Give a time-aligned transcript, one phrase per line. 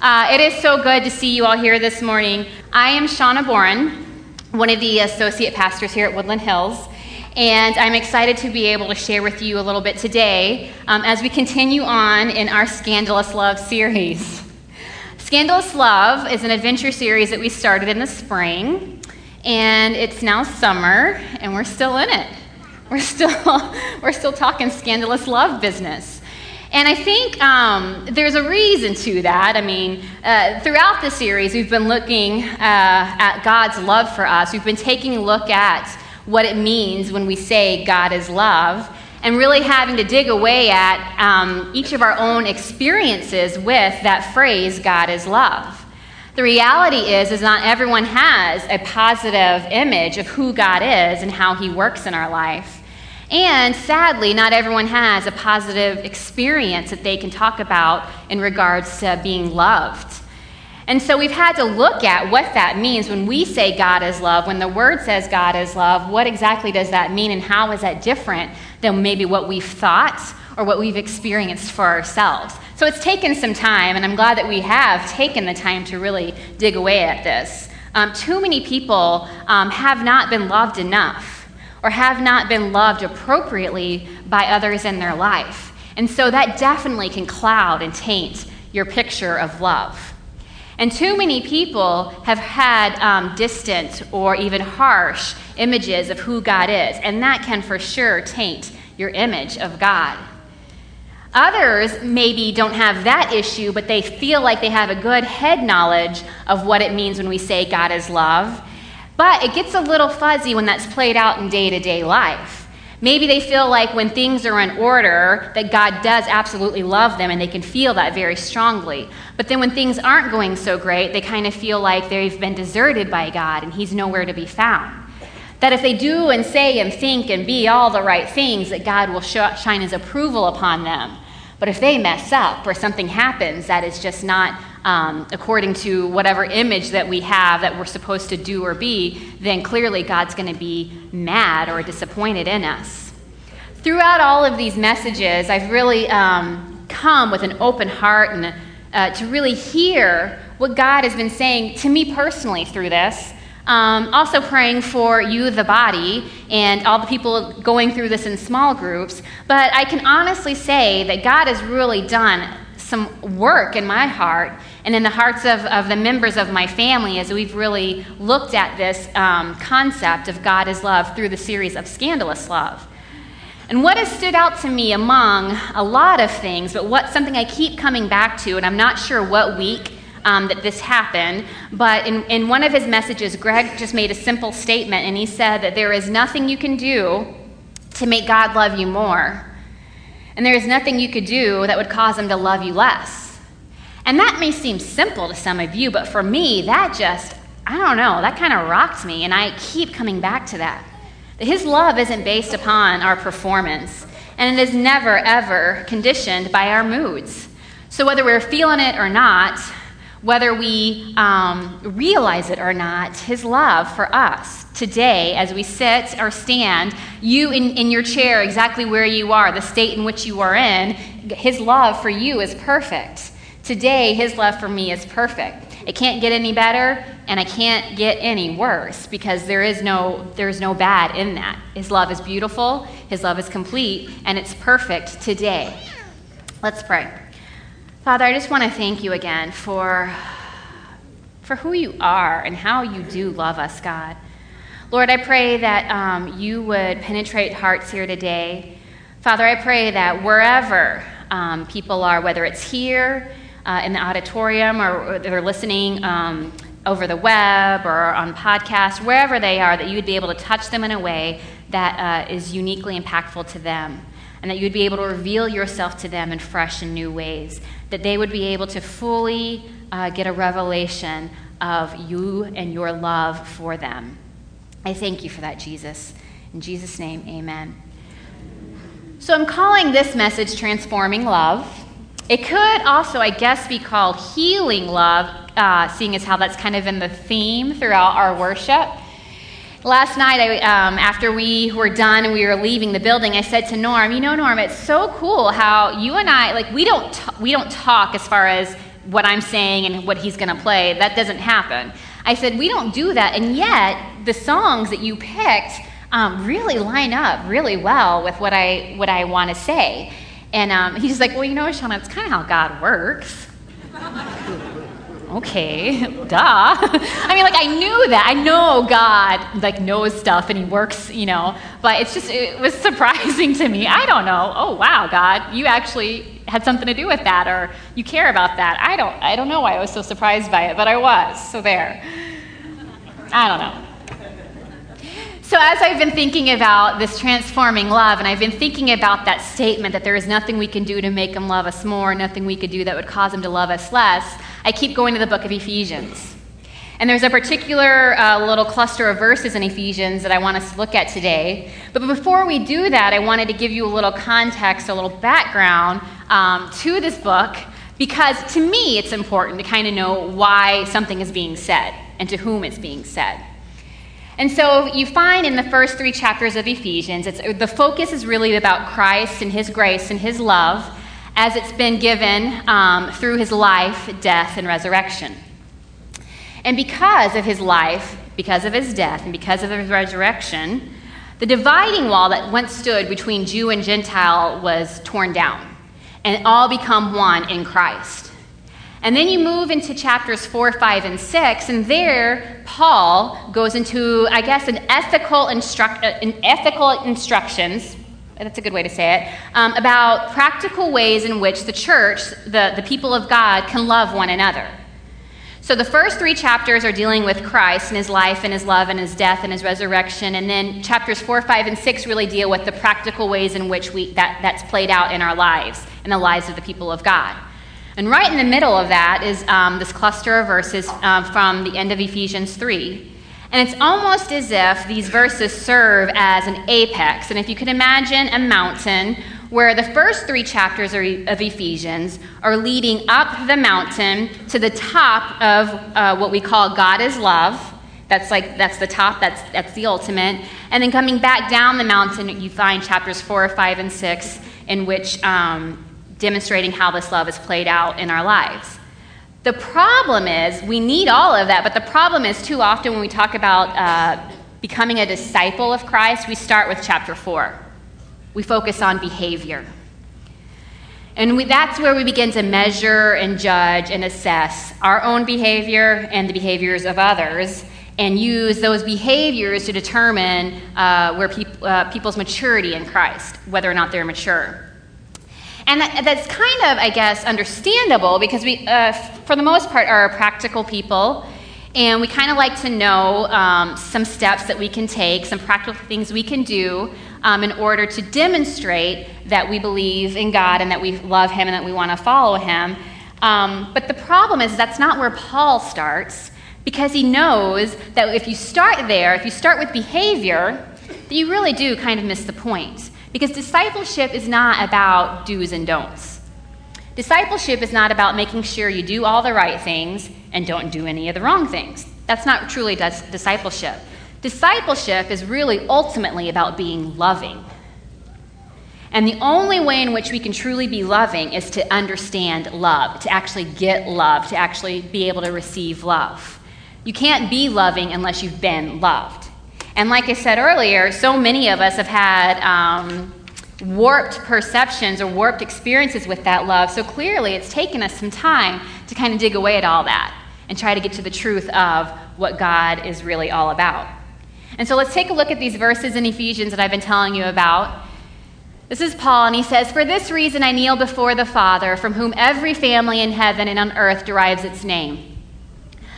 [0.00, 2.46] Uh, it is so good to see you all here this morning.
[2.72, 3.88] I am Shauna Boren,
[4.52, 6.86] one of the associate pastors here at Woodland Hills,
[7.34, 11.02] and I'm excited to be able to share with you a little bit today um,
[11.02, 14.40] as we continue on in our Scandalous Love series.
[15.16, 19.02] Scandalous Love is an adventure series that we started in the spring,
[19.44, 22.28] and it's now summer, and we're still in it.
[22.88, 26.17] We're still, we're still talking scandalous love business.
[26.70, 29.56] And I think um, there's a reason to that.
[29.56, 34.52] I mean, uh, throughout the series, we've been looking uh, at God's love for us.
[34.52, 35.88] We've been taking a look at
[36.26, 38.86] what it means when we say God is love,
[39.22, 44.30] and really having to dig away at um, each of our own experiences with that
[44.34, 45.86] phrase, God is love.
[46.36, 51.32] The reality is, is not everyone has a positive image of who God is and
[51.32, 52.77] how He works in our life.
[53.30, 59.00] And sadly, not everyone has a positive experience that they can talk about in regards
[59.00, 60.22] to being loved.
[60.86, 64.22] And so we've had to look at what that means when we say God is
[64.22, 67.70] love, when the word says God is love, what exactly does that mean and how
[67.72, 70.18] is that different than maybe what we've thought
[70.56, 72.54] or what we've experienced for ourselves?
[72.76, 75.98] So it's taken some time, and I'm glad that we have taken the time to
[75.98, 77.68] really dig away at this.
[77.94, 81.37] Um, too many people um, have not been loved enough
[81.82, 85.72] or have not been loved appropriately by others in their life.
[85.96, 90.14] And so that definitely can cloud and taint your picture of love.
[90.78, 96.70] And too many people have had um, distant or even harsh images of who God
[96.70, 100.16] is, and that can for sure taint your image of God.
[101.34, 105.62] Others maybe don't have that issue, but they feel like they have a good head
[105.62, 108.62] knowledge of what it means when we say God is love,
[109.18, 112.68] but it gets a little fuzzy when that's played out in day to day life.
[113.00, 117.30] Maybe they feel like when things are in order, that God does absolutely love them
[117.30, 119.08] and they can feel that very strongly.
[119.36, 122.54] But then when things aren't going so great, they kind of feel like they've been
[122.54, 125.04] deserted by God and He's nowhere to be found.
[125.60, 128.84] That if they do and say and think and be all the right things, that
[128.84, 131.16] God will shine His approval upon them.
[131.58, 136.06] But if they mess up or something happens that is just not um, according to
[136.08, 140.34] whatever image that we have that we're supposed to do or be, then clearly God's
[140.34, 143.12] going to be mad or disappointed in us.
[143.76, 148.54] Throughout all of these messages, I've really um, come with an open heart and
[148.92, 153.32] uh, to really hear what God has been saying to me personally through this.
[153.66, 158.38] Um, also, praying for you, the body, and all the people going through this in
[158.38, 159.20] small groups.
[159.46, 162.56] But I can honestly say that God has really done
[162.88, 166.66] some work in my heart and in the hearts of, of the members of my
[166.66, 171.36] family as we've really looked at this um, concept of God is love through the
[171.36, 172.86] series of Scandalous Love.
[173.68, 177.36] And what has stood out to me among a lot of things, but what something
[177.36, 179.92] I keep coming back to, and I'm not sure what week
[180.24, 184.14] um, that this happened, but in, in one of his messages, Greg just made a
[184.14, 187.34] simple statement, and he said that there is nothing you can do
[187.96, 189.44] to make God love you more
[190.38, 193.40] and there is nothing you could do that would cause him to love you less.
[194.06, 197.34] And that may seem simple to some of you, but for me, that just,
[197.66, 200.84] I don't know, that kind of rocked me, and I keep coming back to that.
[201.38, 204.06] That his love isn't based upon our performance,
[204.38, 207.48] and it is never, ever conditioned by our moods.
[207.88, 209.58] So whether we're feeling it or not,
[210.22, 216.20] whether we um, realize it or not, his love for us today, as we sit
[216.20, 220.26] or stand, you in, in your chair, exactly where you are, the state in which
[220.26, 223.32] you are in, his love for you is perfect.
[223.62, 225.76] Today, his love for me is perfect.
[225.86, 230.30] It can't get any better, and I can't get any worse because there is no,
[230.34, 231.60] there is no bad in that.
[231.74, 235.78] His love is beautiful, his love is complete, and it's perfect today.
[236.62, 237.27] Let's pray.
[238.08, 240.10] Father, I just want to thank you again for,
[241.42, 244.16] for who you are and how you do love us, God.
[244.90, 248.78] Lord, I pray that um, you would penetrate hearts here today.
[249.20, 253.30] Father, I pray that wherever um, people are, whether it's here
[253.66, 256.50] uh, in the auditorium or they're listening um,
[256.86, 260.40] over the web or on podcast, wherever they are, that you would be able to
[260.42, 264.00] touch them in a way that uh, is uniquely impactful to them
[264.42, 267.10] and that you would be able to reveal yourself to them in fresh and new
[267.10, 271.30] ways that they would be able to fully uh, get a revelation
[271.60, 274.18] of you and your love for them.
[274.84, 276.14] I thank you for that, Jesus.
[276.54, 277.74] In Jesus' name, amen.
[279.18, 281.66] So I'm calling this message Transforming Love.
[282.28, 285.26] It could also, I guess, be called Healing Love,
[285.56, 288.88] uh, seeing as how that's kind of in the theme throughout our worship.
[289.84, 293.42] Last night, I, um, after we were done and we were leaving the building, I
[293.42, 296.84] said to Norm, "You know, Norm, it's so cool how you and I like we
[296.84, 298.74] don't t- we don't talk as far as
[299.08, 300.94] what I'm saying and what he's going to play.
[300.98, 301.92] That doesn't happen.
[302.24, 303.34] I said, we don't do that.
[303.34, 305.80] And yet, the songs that you picked
[306.12, 310.12] um, really line up really well with what I, what I want to say.
[310.52, 313.46] And um, he's like, well, you know, Shauna, it's kind of how God works.
[315.30, 316.36] okay, duh.
[316.38, 318.24] I mean, like, I knew that.
[318.26, 322.58] I know God, like, knows stuff and he works, you know, but it's just, it
[322.60, 323.86] was surprising to me.
[323.86, 324.52] I don't know.
[324.54, 328.56] Oh, wow, God, you actually had something to do with that or you care about
[328.56, 328.78] that.
[328.80, 331.50] I don't, I don't know why I was so surprised by it, but I was.
[331.50, 332.02] So there.
[333.32, 333.87] I don't know.
[335.48, 339.40] So, as I've been thinking about this transforming love, and I've been thinking about that
[339.40, 342.44] statement that there is nothing we can do to make him love us more, nothing
[342.44, 345.18] we could do that would cause him to love us less, I keep going to
[345.18, 346.36] the book of Ephesians.
[346.98, 350.70] And there's a particular uh, little cluster of verses in Ephesians that I want us
[350.72, 351.72] to look at today.
[351.94, 355.16] But before we do that, I wanted to give you a little context, a little
[355.16, 357.56] background um, to this book,
[357.96, 362.28] because to me it's important to kind of know why something is being said and
[362.28, 363.42] to whom it's being said.
[364.38, 368.54] And so you find in the first three chapters of Ephesians, the focus is really
[368.54, 370.88] about Christ and his grace and his love
[371.34, 375.34] as it's been given um, through his life, death, and resurrection.
[376.64, 380.94] And because of his life, because of his death, and because of his resurrection,
[381.40, 385.66] the dividing wall that once stood between Jew and Gentile was torn down,
[386.24, 388.27] and all become one in Christ.
[389.02, 394.26] And then you move into chapters 4, 5, and 6, and there Paul goes into,
[394.30, 397.96] I guess, an ethical, instru- uh, an ethical instructions,
[398.36, 402.30] that's a good way to say it, um, about practical ways in which the church,
[402.46, 404.68] the, the people of God, can love one another.
[405.60, 408.88] So the first three chapters are dealing with Christ and his life and his love
[408.88, 410.34] and his death and his resurrection.
[410.36, 413.92] And then chapters 4, 5, and 6 really deal with the practical ways in which
[413.92, 417.04] we, that, that's played out in our lives and the lives of the people of
[417.04, 417.36] God.
[417.98, 421.64] And right in the middle of that is um, this cluster of verses uh, from
[421.64, 423.12] the end of Ephesians 3.
[423.50, 427.30] And it's almost as if these verses serve as an apex.
[427.30, 429.16] And if you could imagine a mountain
[429.50, 435.32] where the first three chapters of Ephesians are leading up the mountain to the top
[435.42, 437.60] of uh, what we call God is love.
[438.06, 439.20] That's like that's the top.
[439.20, 440.46] That's that's the ultimate.
[440.70, 444.86] And then coming back down the mountain, you find chapters four, five, and six, in
[444.86, 445.84] which um,
[446.18, 448.78] demonstrating how this love is played out in our lives.
[449.44, 453.00] The problem is, we need all of that, but the problem is, too often when
[453.00, 454.20] we talk about uh,
[454.60, 457.58] becoming a disciple of Christ, we start with chapter 4.
[458.34, 459.64] We focus on behavior.
[461.16, 466.08] And we, that's where we begin to measure and judge and assess our own behavior
[466.12, 467.64] and the behaviors of others,
[467.98, 473.70] and use those behaviors to determine uh, where peop- uh, people's maturity in Christ, whether
[473.70, 474.67] or not they're mature.
[475.68, 478.92] And that, that's kind of, I guess, understandable because we, uh,
[479.26, 481.26] for the most part, are practical people.
[481.74, 485.38] And we kind of like to know um, some steps that we can take, some
[485.38, 490.62] practical things we can do um, in order to demonstrate that we believe in God
[490.62, 492.74] and that we love Him and that we want to follow Him.
[493.20, 496.30] Um, but the problem is that's not where Paul starts
[496.64, 501.30] because he knows that if you start there, if you start with behavior, that you
[501.30, 502.90] really do kind of miss the point.
[503.12, 506.20] Because discipleship is not about do's and don'ts.
[506.94, 510.86] Discipleship is not about making sure you do all the right things and don't do
[510.86, 511.86] any of the wrong things.
[512.06, 513.76] That's not truly dis- discipleship.
[514.20, 517.44] Discipleship is really ultimately about being loving.
[518.90, 523.00] And the only way in which we can truly be loving is to understand love,
[523.00, 526.40] to actually get love, to actually be able to receive love.
[526.84, 529.27] You can't be loving unless you've been loved.
[529.76, 533.14] And like I said earlier, so many of us have had um,
[533.62, 536.70] warped perceptions or warped experiences with that love.
[536.70, 540.14] So clearly, it's taken us some time to kind of dig away at all that
[540.48, 543.88] and try to get to the truth of what God is really all about.
[544.58, 547.14] And so let's take a look at these verses in Ephesians that I've been telling
[547.14, 547.86] you about.
[548.68, 551.94] This is Paul, and he says, For this reason I kneel before the Father, from
[551.94, 555.17] whom every family in heaven and on earth derives its name.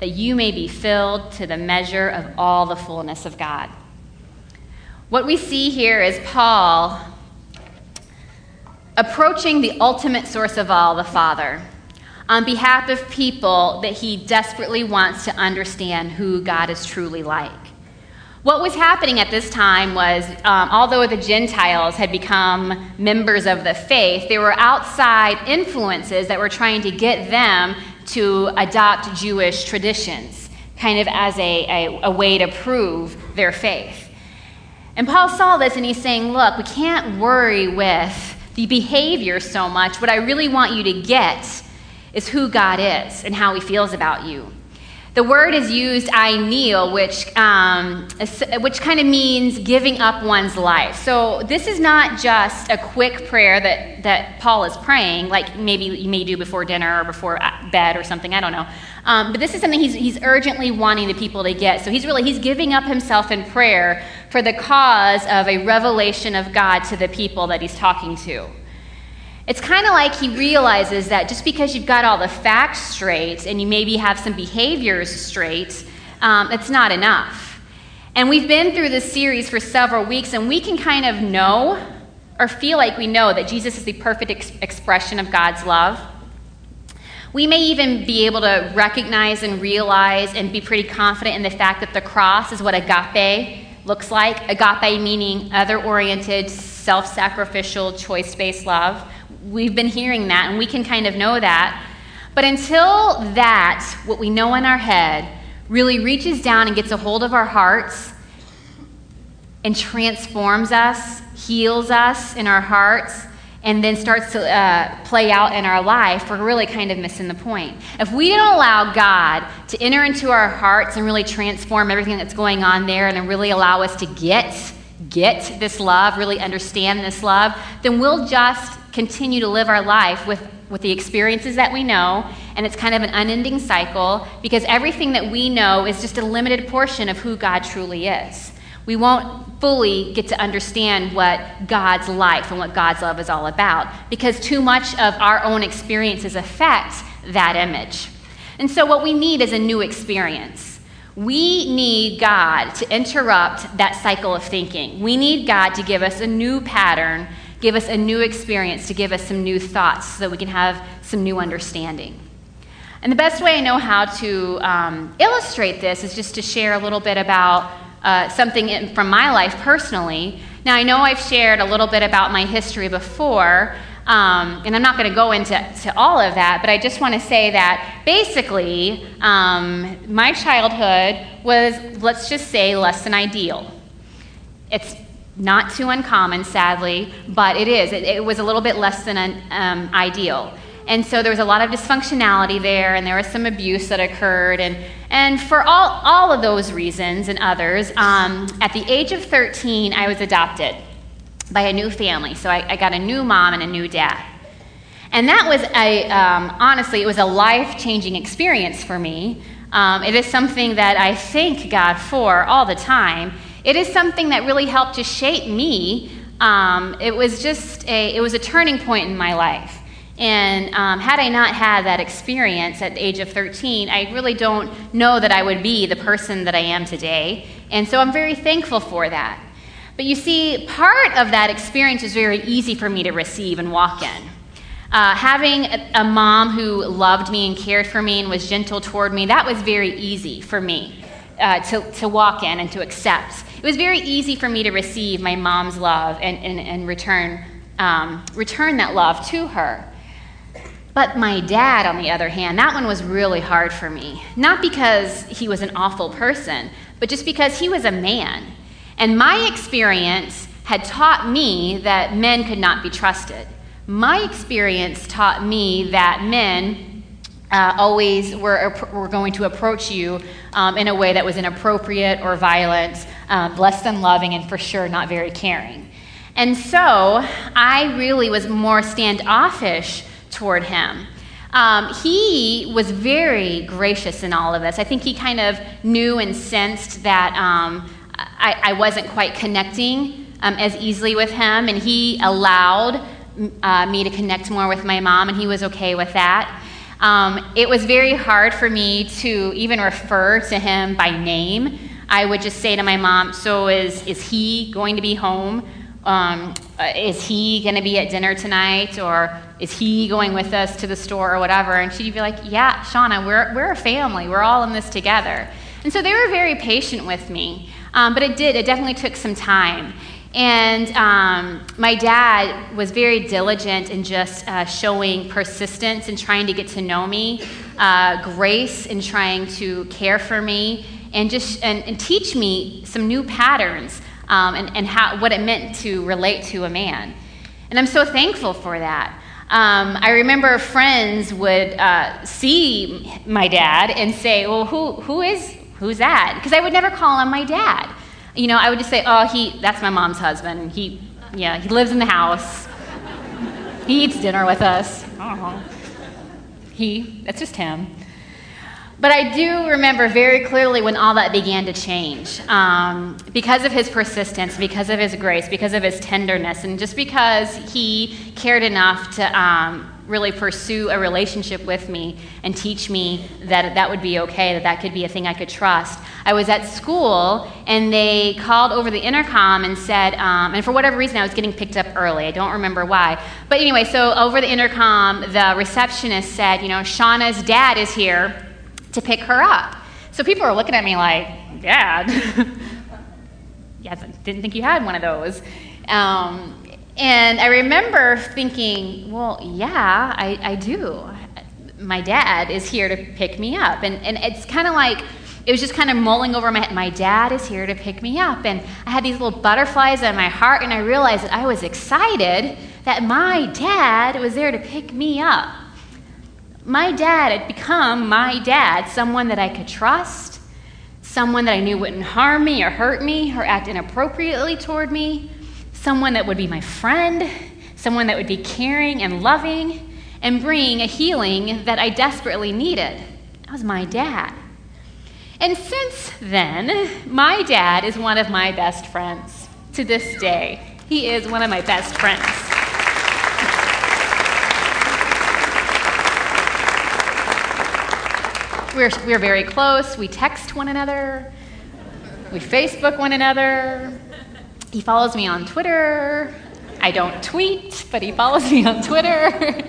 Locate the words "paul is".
54.38-54.76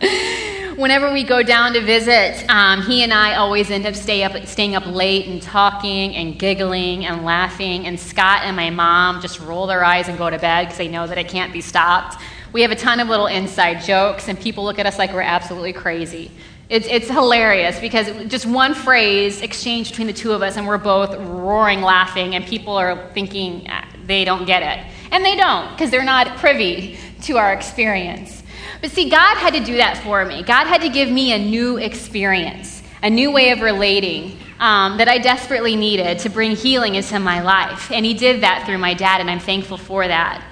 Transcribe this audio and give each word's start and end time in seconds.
Whenever 0.76 1.12
we 1.12 1.24
go 1.24 1.42
down 1.42 1.74
to 1.74 1.82
visit, 1.82 2.42
um, 2.48 2.80
he 2.80 3.02
and 3.02 3.12
I 3.12 3.34
always 3.34 3.70
end 3.70 3.84
up, 3.84 3.94
stay 3.94 4.22
up 4.22 4.46
staying 4.46 4.74
up 4.74 4.86
late 4.86 5.26
and 5.26 5.42
talking 5.42 6.16
and 6.16 6.38
giggling 6.38 7.04
and 7.04 7.26
laughing. 7.26 7.86
And 7.86 8.00
Scott 8.00 8.44
and 8.44 8.56
my 8.56 8.70
mom 8.70 9.20
just 9.20 9.40
roll 9.40 9.66
their 9.66 9.84
eyes 9.84 10.08
and 10.08 10.16
go 10.16 10.30
to 10.30 10.38
bed 10.38 10.68
because 10.68 10.78
they 10.78 10.88
know 10.88 11.06
that 11.06 11.18
it 11.18 11.28
can't 11.28 11.52
be 11.52 11.60
stopped. 11.60 12.18
We 12.54 12.62
have 12.62 12.70
a 12.70 12.76
ton 12.76 12.98
of 12.98 13.08
little 13.08 13.26
inside 13.26 13.82
jokes, 13.82 14.26
and 14.26 14.40
people 14.40 14.64
look 14.64 14.78
at 14.78 14.86
us 14.86 14.98
like 14.98 15.12
we're 15.12 15.20
absolutely 15.20 15.74
crazy. 15.74 16.30
It's, 16.68 16.86
it's 16.86 17.08
hilarious 17.08 17.80
because 17.80 18.26
just 18.26 18.44
one 18.44 18.74
phrase 18.74 19.40
exchanged 19.40 19.92
between 19.92 20.06
the 20.06 20.12
two 20.12 20.32
of 20.32 20.42
us, 20.42 20.58
and 20.58 20.66
we're 20.66 20.76
both 20.76 21.16
roaring 21.16 21.80
laughing, 21.80 22.34
and 22.34 22.44
people 22.44 22.76
are 22.76 23.08
thinking 23.14 23.66
ah, 23.70 23.88
they 24.04 24.24
don't 24.24 24.44
get 24.44 24.62
it. 24.62 24.92
And 25.10 25.24
they 25.24 25.34
don't 25.34 25.70
because 25.70 25.90
they're 25.90 26.04
not 26.04 26.36
privy 26.36 26.98
to 27.22 27.38
our 27.38 27.54
experience. 27.54 28.42
But 28.82 28.90
see, 28.90 29.08
God 29.08 29.36
had 29.38 29.54
to 29.54 29.64
do 29.64 29.78
that 29.78 29.98
for 29.98 30.24
me. 30.26 30.42
God 30.42 30.66
had 30.66 30.82
to 30.82 30.90
give 30.90 31.10
me 31.10 31.32
a 31.32 31.38
new 31.38 31.78
experience, 31.78 32.82
a 33.02 33.08
new 33.08 33.30
way 33.32 33.50
of 33.50 33.60
relating 33.60 34.38
um, 34.60 34.98
that 34.98 35.08
I 35.08 35.18
desperately 35.18 35.74
needed 35.74 36.18
to 36.20 36.28
bring 36.28 36.54
healing 36.54 36.96
into 36.96 37.18
my 37.18 37.40
life. 37.40 37.90
And 37.90 38.04
He 38.04 38.12
did 38.12 38.42
that 38.42 38.66
through 38.66 38.78
my 38.78 38.92
dad, 38.92 39.20
and 39.20 39.30
I'm 39.30 39.40
thankful 39.40 39.78
for 39.78 40.06
that. 40.06 40.44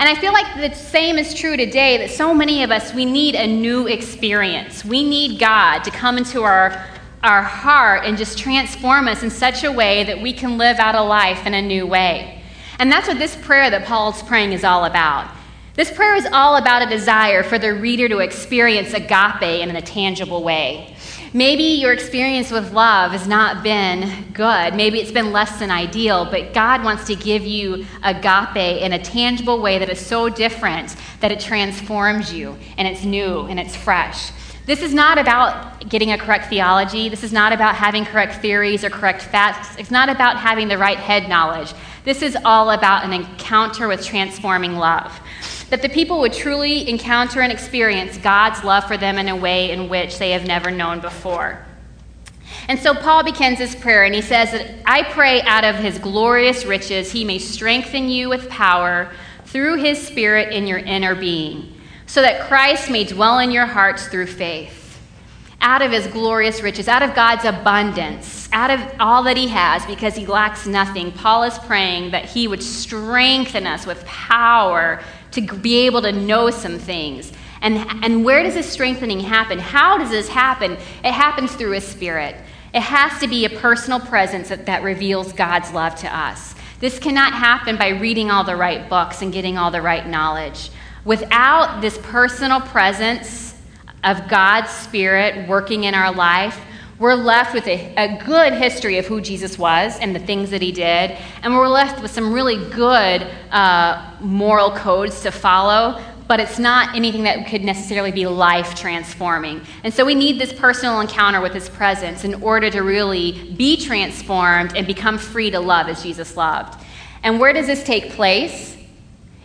And 0.00 0.08
I 0.08 0.18
feel 0.18 0.32
like 0.32 0.56
the 0.56 0.74
same 0.74 1.18
is 1.18 1.34
true 1.34 1.58
today 1.58 1.98
that 1.98 2.08
so 2.08 2.32
many 2.32 2.62
of 2.62 2.70
us, 2.70 2.94
we 2.94 3.04
need 3.04 3.34
a 3.34 3.46
new 3.46 3.86
experience. 3.86 4.82
We 4.82 5.04
need 5.04 5.38
God 5.38 5.80
to 5.80 5.90
come 5.90 6.16
into 6.16 6.42
our, 6.42 6.86
our 7.22 7.42
heart 7.42 8.06
and 8.06 8.16
just 8.16 8.38
transform 8.38 9.08
us 9.08 9.22
in 9.22 9.28
such 9.28 9.62
a 9.62 9.70
way 9.70 10.04
that 10.04 10.22
we 10.22 10.32
can 10.32 10.56
live 10.56 10.78
out 10.78 10.94
a 10.94 11.02
life 11.02 11.46
in 11.46 11.52
a 11.52 11.60
new 11.60 11.86
way. 11.86 12.42
And 12.78 12.90
that's 12.90 13.08
what 13.08 13.18
this 13.18 13.36
prayer 13.36 13.68
that 13.68 13.84
Paul's 13.84 14.22
praying 14.22 14.54
is 14.54 14.64
all 14.64 14.86
about. 14.86 15.30
This 15.74 15.90
prayer 15.90 16.14
is 16.14 16.26
all 16.32 16.56
about 16.56 16.80
a 16.80 16.88
desire 16.88 17.42
for 17.42 17.58
the 17.58 17.74
reader 17.74 18.08
to 18.08 18.20
experience 18.20 18.94
agape 18.94 19.42
in 19.42 19.76
a 19.76 19.82
tangible 19.82 20.42
way. 20.42 20.96
Maybe 21.32 21.62
your 21.62 21.92
experience 21.92 22.50
with 22.50 22.72
love 22.72 23.12
has 23.12 23.28
not 23.28 23.62
been 23.62 24.32
good. 24.32 24.74
Maybe 24.74 25.00
it's 25.00 25.12
been 25.12 25.30
less 25.30 25.60
than 25.60 25.70
ideal, 25.70 26.24
but 26.24 26.52
God 26.52 26.82
wants 26.82 27.06
to 27.06 27.14
give 27.14 27.46
you 27.46 27.86
agape 28.02 28.82
in 28.82 28.92
a 28.92 28.98
tangible 28.98 29.62
way 29.62 29.78
that 29.78 29.88
is 29.88 30.04
so 30.04 30.28
different 30.28 30.96
that 31.20 31.30
it 31.30 31.38
transforms 31.38 32.34
you 32.34 32.56
and 32.76 32.88
it's 32.88 33.04
new 33.04 33.42
and 33.42 33.60
it's 33.60 33.76
fresh. 33.76 34.32
This 34.66 34.82
is 34.82 34.92
not 34.92 35.18
about 35.18 35.88
getting 35.88 36.10
a 36.10 36.18
correct 36.18 36.46
theology. 36.46 37.08
This 37.08 37.22
is 37.22 37.32
not 37.32 37.52
about 37.52 37.76
having 37.76 38.04
correct 38.04 38.42
theories 38.42 38.82
or 38.82 38.90
correct 38.90 39.22
facts. 39.22 39.76
It's 39.78 39.90
not 39.92 40.08
about 40.08 40.36
having 40.36 40.66
the 40.66 40.78
right 40.78 40.98
head 40.98 41.28
knowledge. 41.28 41.72
This 42.04 42.22
is 42.22 42.36
all 42.44 42.70
about 42.70 43.04
an 43.04 43.12
encounter 43.12 43.88
with 43.88 44.04
transforming 44.04 44.76
love 44.76 45.20
that 45.70 45.82
the 45.82 45.88
people 45.88 46.18
would 46.20 46.32
truly 46.32 46.88
encounter 46.88 47.40
and 47.40 47.52
experience 47.52 48.18
God's 48.18 48.62
love 48.64 48.84
for 48.84 48.96
them 48.96 49.18
in 49.18 49.28
a 49.28 49.36
way 49.36 49.70
in 49.70 49.88
which 49.88 50.18
they 50.18 50.32
have 50.32 50.44
never 50.44 50.70
known 50.70 51.00
before. 51.00 51.64
And 52.68 52.78
so 52.78 52.92
Paul 52.92 53.22
begins 53.22 53.58
his 53.58 53.76
prayer 53.76 54.04
and 54.04 54.14
he 54.14 54.20
says 54.20 54.50
that 54.50 54.74
I 54.84 55.04
pray 55.04 55.40
out 55.42 55.64
of 55.64 55.76
his 55.76 55.98
glorious 55.98 56.64
riches 56.64 57.12
he 57.12 57.24
may 57.24 57.38
strengthen 57.38 58.08
you 58.08 58.28
with 58.28 58.48
power 58.48 59.12
through 59.44 59.76
his 59.76 60.04
spirit 60.04 60.52
in 60.52 60.66
your 60.66 60.78
inner 60.78 61.14
being, 61.14 61.72
so 62.06 62.20
that 62.22 62.48
Christ 62.48 62.90
may 62.90 63.04
dwell 63.04 63.38
in 63.38 63.50
your 63.50 63.66
hearts 63.66 64.08
through 64.08 64.26
faith. 64.26 65.00
Out 65.60 65.82
of 65.82 65.92
his 65.92 66.06
glorious 66.08 66.62
riches, 66.62 66.88
out 66.88 67.02
of 67.02 67.14
God's 67.14 67.44
abundance, 67.44 68.39
out 68.52 68.70
of 68.70 68.80
all 69.00 69.22
that 69.24 69.36
he 69.36 69.48
has, 69.48 69.84
because 69.86 70.14
he 70.14 70.26
lacks 70.26 70.66
nothing, 70.66 71.12
Paul 71.12 71.44
is 71.44 71.58
praying 71.60 72.10
that 72.12 72.24
he 72.24 72.48
would 72.48 72.62
strengthen 72.62 73.66
us 73.66 73.86
with 73.86 74.04
power 74.06 75.02
to 75.32 75.40
be 75.40 75.86
able 75.86 76.02
to 76.02 76.12
know 76.12 76.50
some 76.50 76.78
things. 76.78 77.32
And, 77.62 77.76
and 78.04 78.24
where 78.24 78.42
does 78.42 78.54
this 78.54 78.70
strengthening 78.70 79.20
happen? 79.20 79.58
How 79.58 79.98
does 79.98 80.10
this 80.10 80.28
happen? 80.28 80.72
It 81.04 81.12
happens 81.12 81.54
through 81.54 81.74
a 81.74 81.80
spirit. 81.80 82.36
It 82.72 82.80
has 82.82 83.20
to 83.20 83.28
be 83.28 83.44
a 83.44 83.50
personal 83.50 84.00
presence 84.00 84.48
that, 84.48 84.66
that 84.66 84.82
reveals 84.82 85.32
God's 85.32 85.72
love 85.72 85.94
to 85.96 86.16
us. 86.16 86.54
This 86.78 86.98
cannot 86.98 87.34
happen 87.34 87.76
by 87.76 87.88
reading 87.88 88.30
all 88.30 88.44
the 88.44 88.56
right 88.56 88.88
books 88.88 89.22
and 89.22 89.32
getting 89.32 89.58
all 89.58 89.70
the 89.70 89.82
right 89.82 90.06
knowledge. 90.06 90.70
Without 91.04 91.80
this 91.80 91.98
personal 91.98 92.60
presence 92.60 93.54
of 94.04 94.28
God's 94.28 94.70
Spirit 94.70 95.48
working 95.48 95.84
in 95.84 95.94
our 95.94 96.12
life, 96.12 96.58
We're 97.00 97.14
left 97.14 97.54
with 97.54 97.66
a, 97.66 97.94
a, 97.96 98.22
good 98.26 98.52
history 98.52 98.98
of 98.98 99.06
who 99.06 99.22
Jesus 99.22 99.58
was 99.58 99.98
and 100.00 100.14
the 100.14 100.18
things 100.18 100.50
that 100.50 100.60
he 100.60 100.70
did, 100.70 101.16
and 101.42 101.56
we're 101.56 101.66
left 101.66 102.02
with 102.02 102.10
some 102.10 102.30
really 102.30 102.62
good 102.68 103.26
uh, 103.50 104.16
moral 104.20 104.72
codes 104.72 105.22
to 105.22 105.30
follow, 105.30 105.98
but 106.28 106.40
it's 106.40 106.58
not 106.58 106.94
anything 106.94 107.22
that 107.22 107.48
could 107.48 107.64
necessarily 107.64 108.12
be 108.12 108.26
life 108.26 108.74
transforming. 108.74 109.62
And 109.82 109.94
so 109.94 110.04
we 110.04 110.14
need 110.14 110.38
this 110.38 110.52
personal 110.52 111.00
encounter 111.00 111.40
with 111.40 111.54
his 111.54 111.70
presence 111.70 112.24
in 112.24 112.34
order 112.42 112.68
to 112.68 112.80
really 112.80 113.54
be 113.54 113.78
transformed 113.78 114.76
and 114.76 114.86
become 114.86 115.16
free 115.16 115.50
to 115.52 115.58
love 115.58 115.88
as 115.88 116.02
Jesus 116.02 116.36
loved. 116.36 116.84
And 117.22 117.40
where 117.40 117.54
does 117.54 117.66
this 117.66 117.82
take 117.82 118.10
place? 118.10 118.76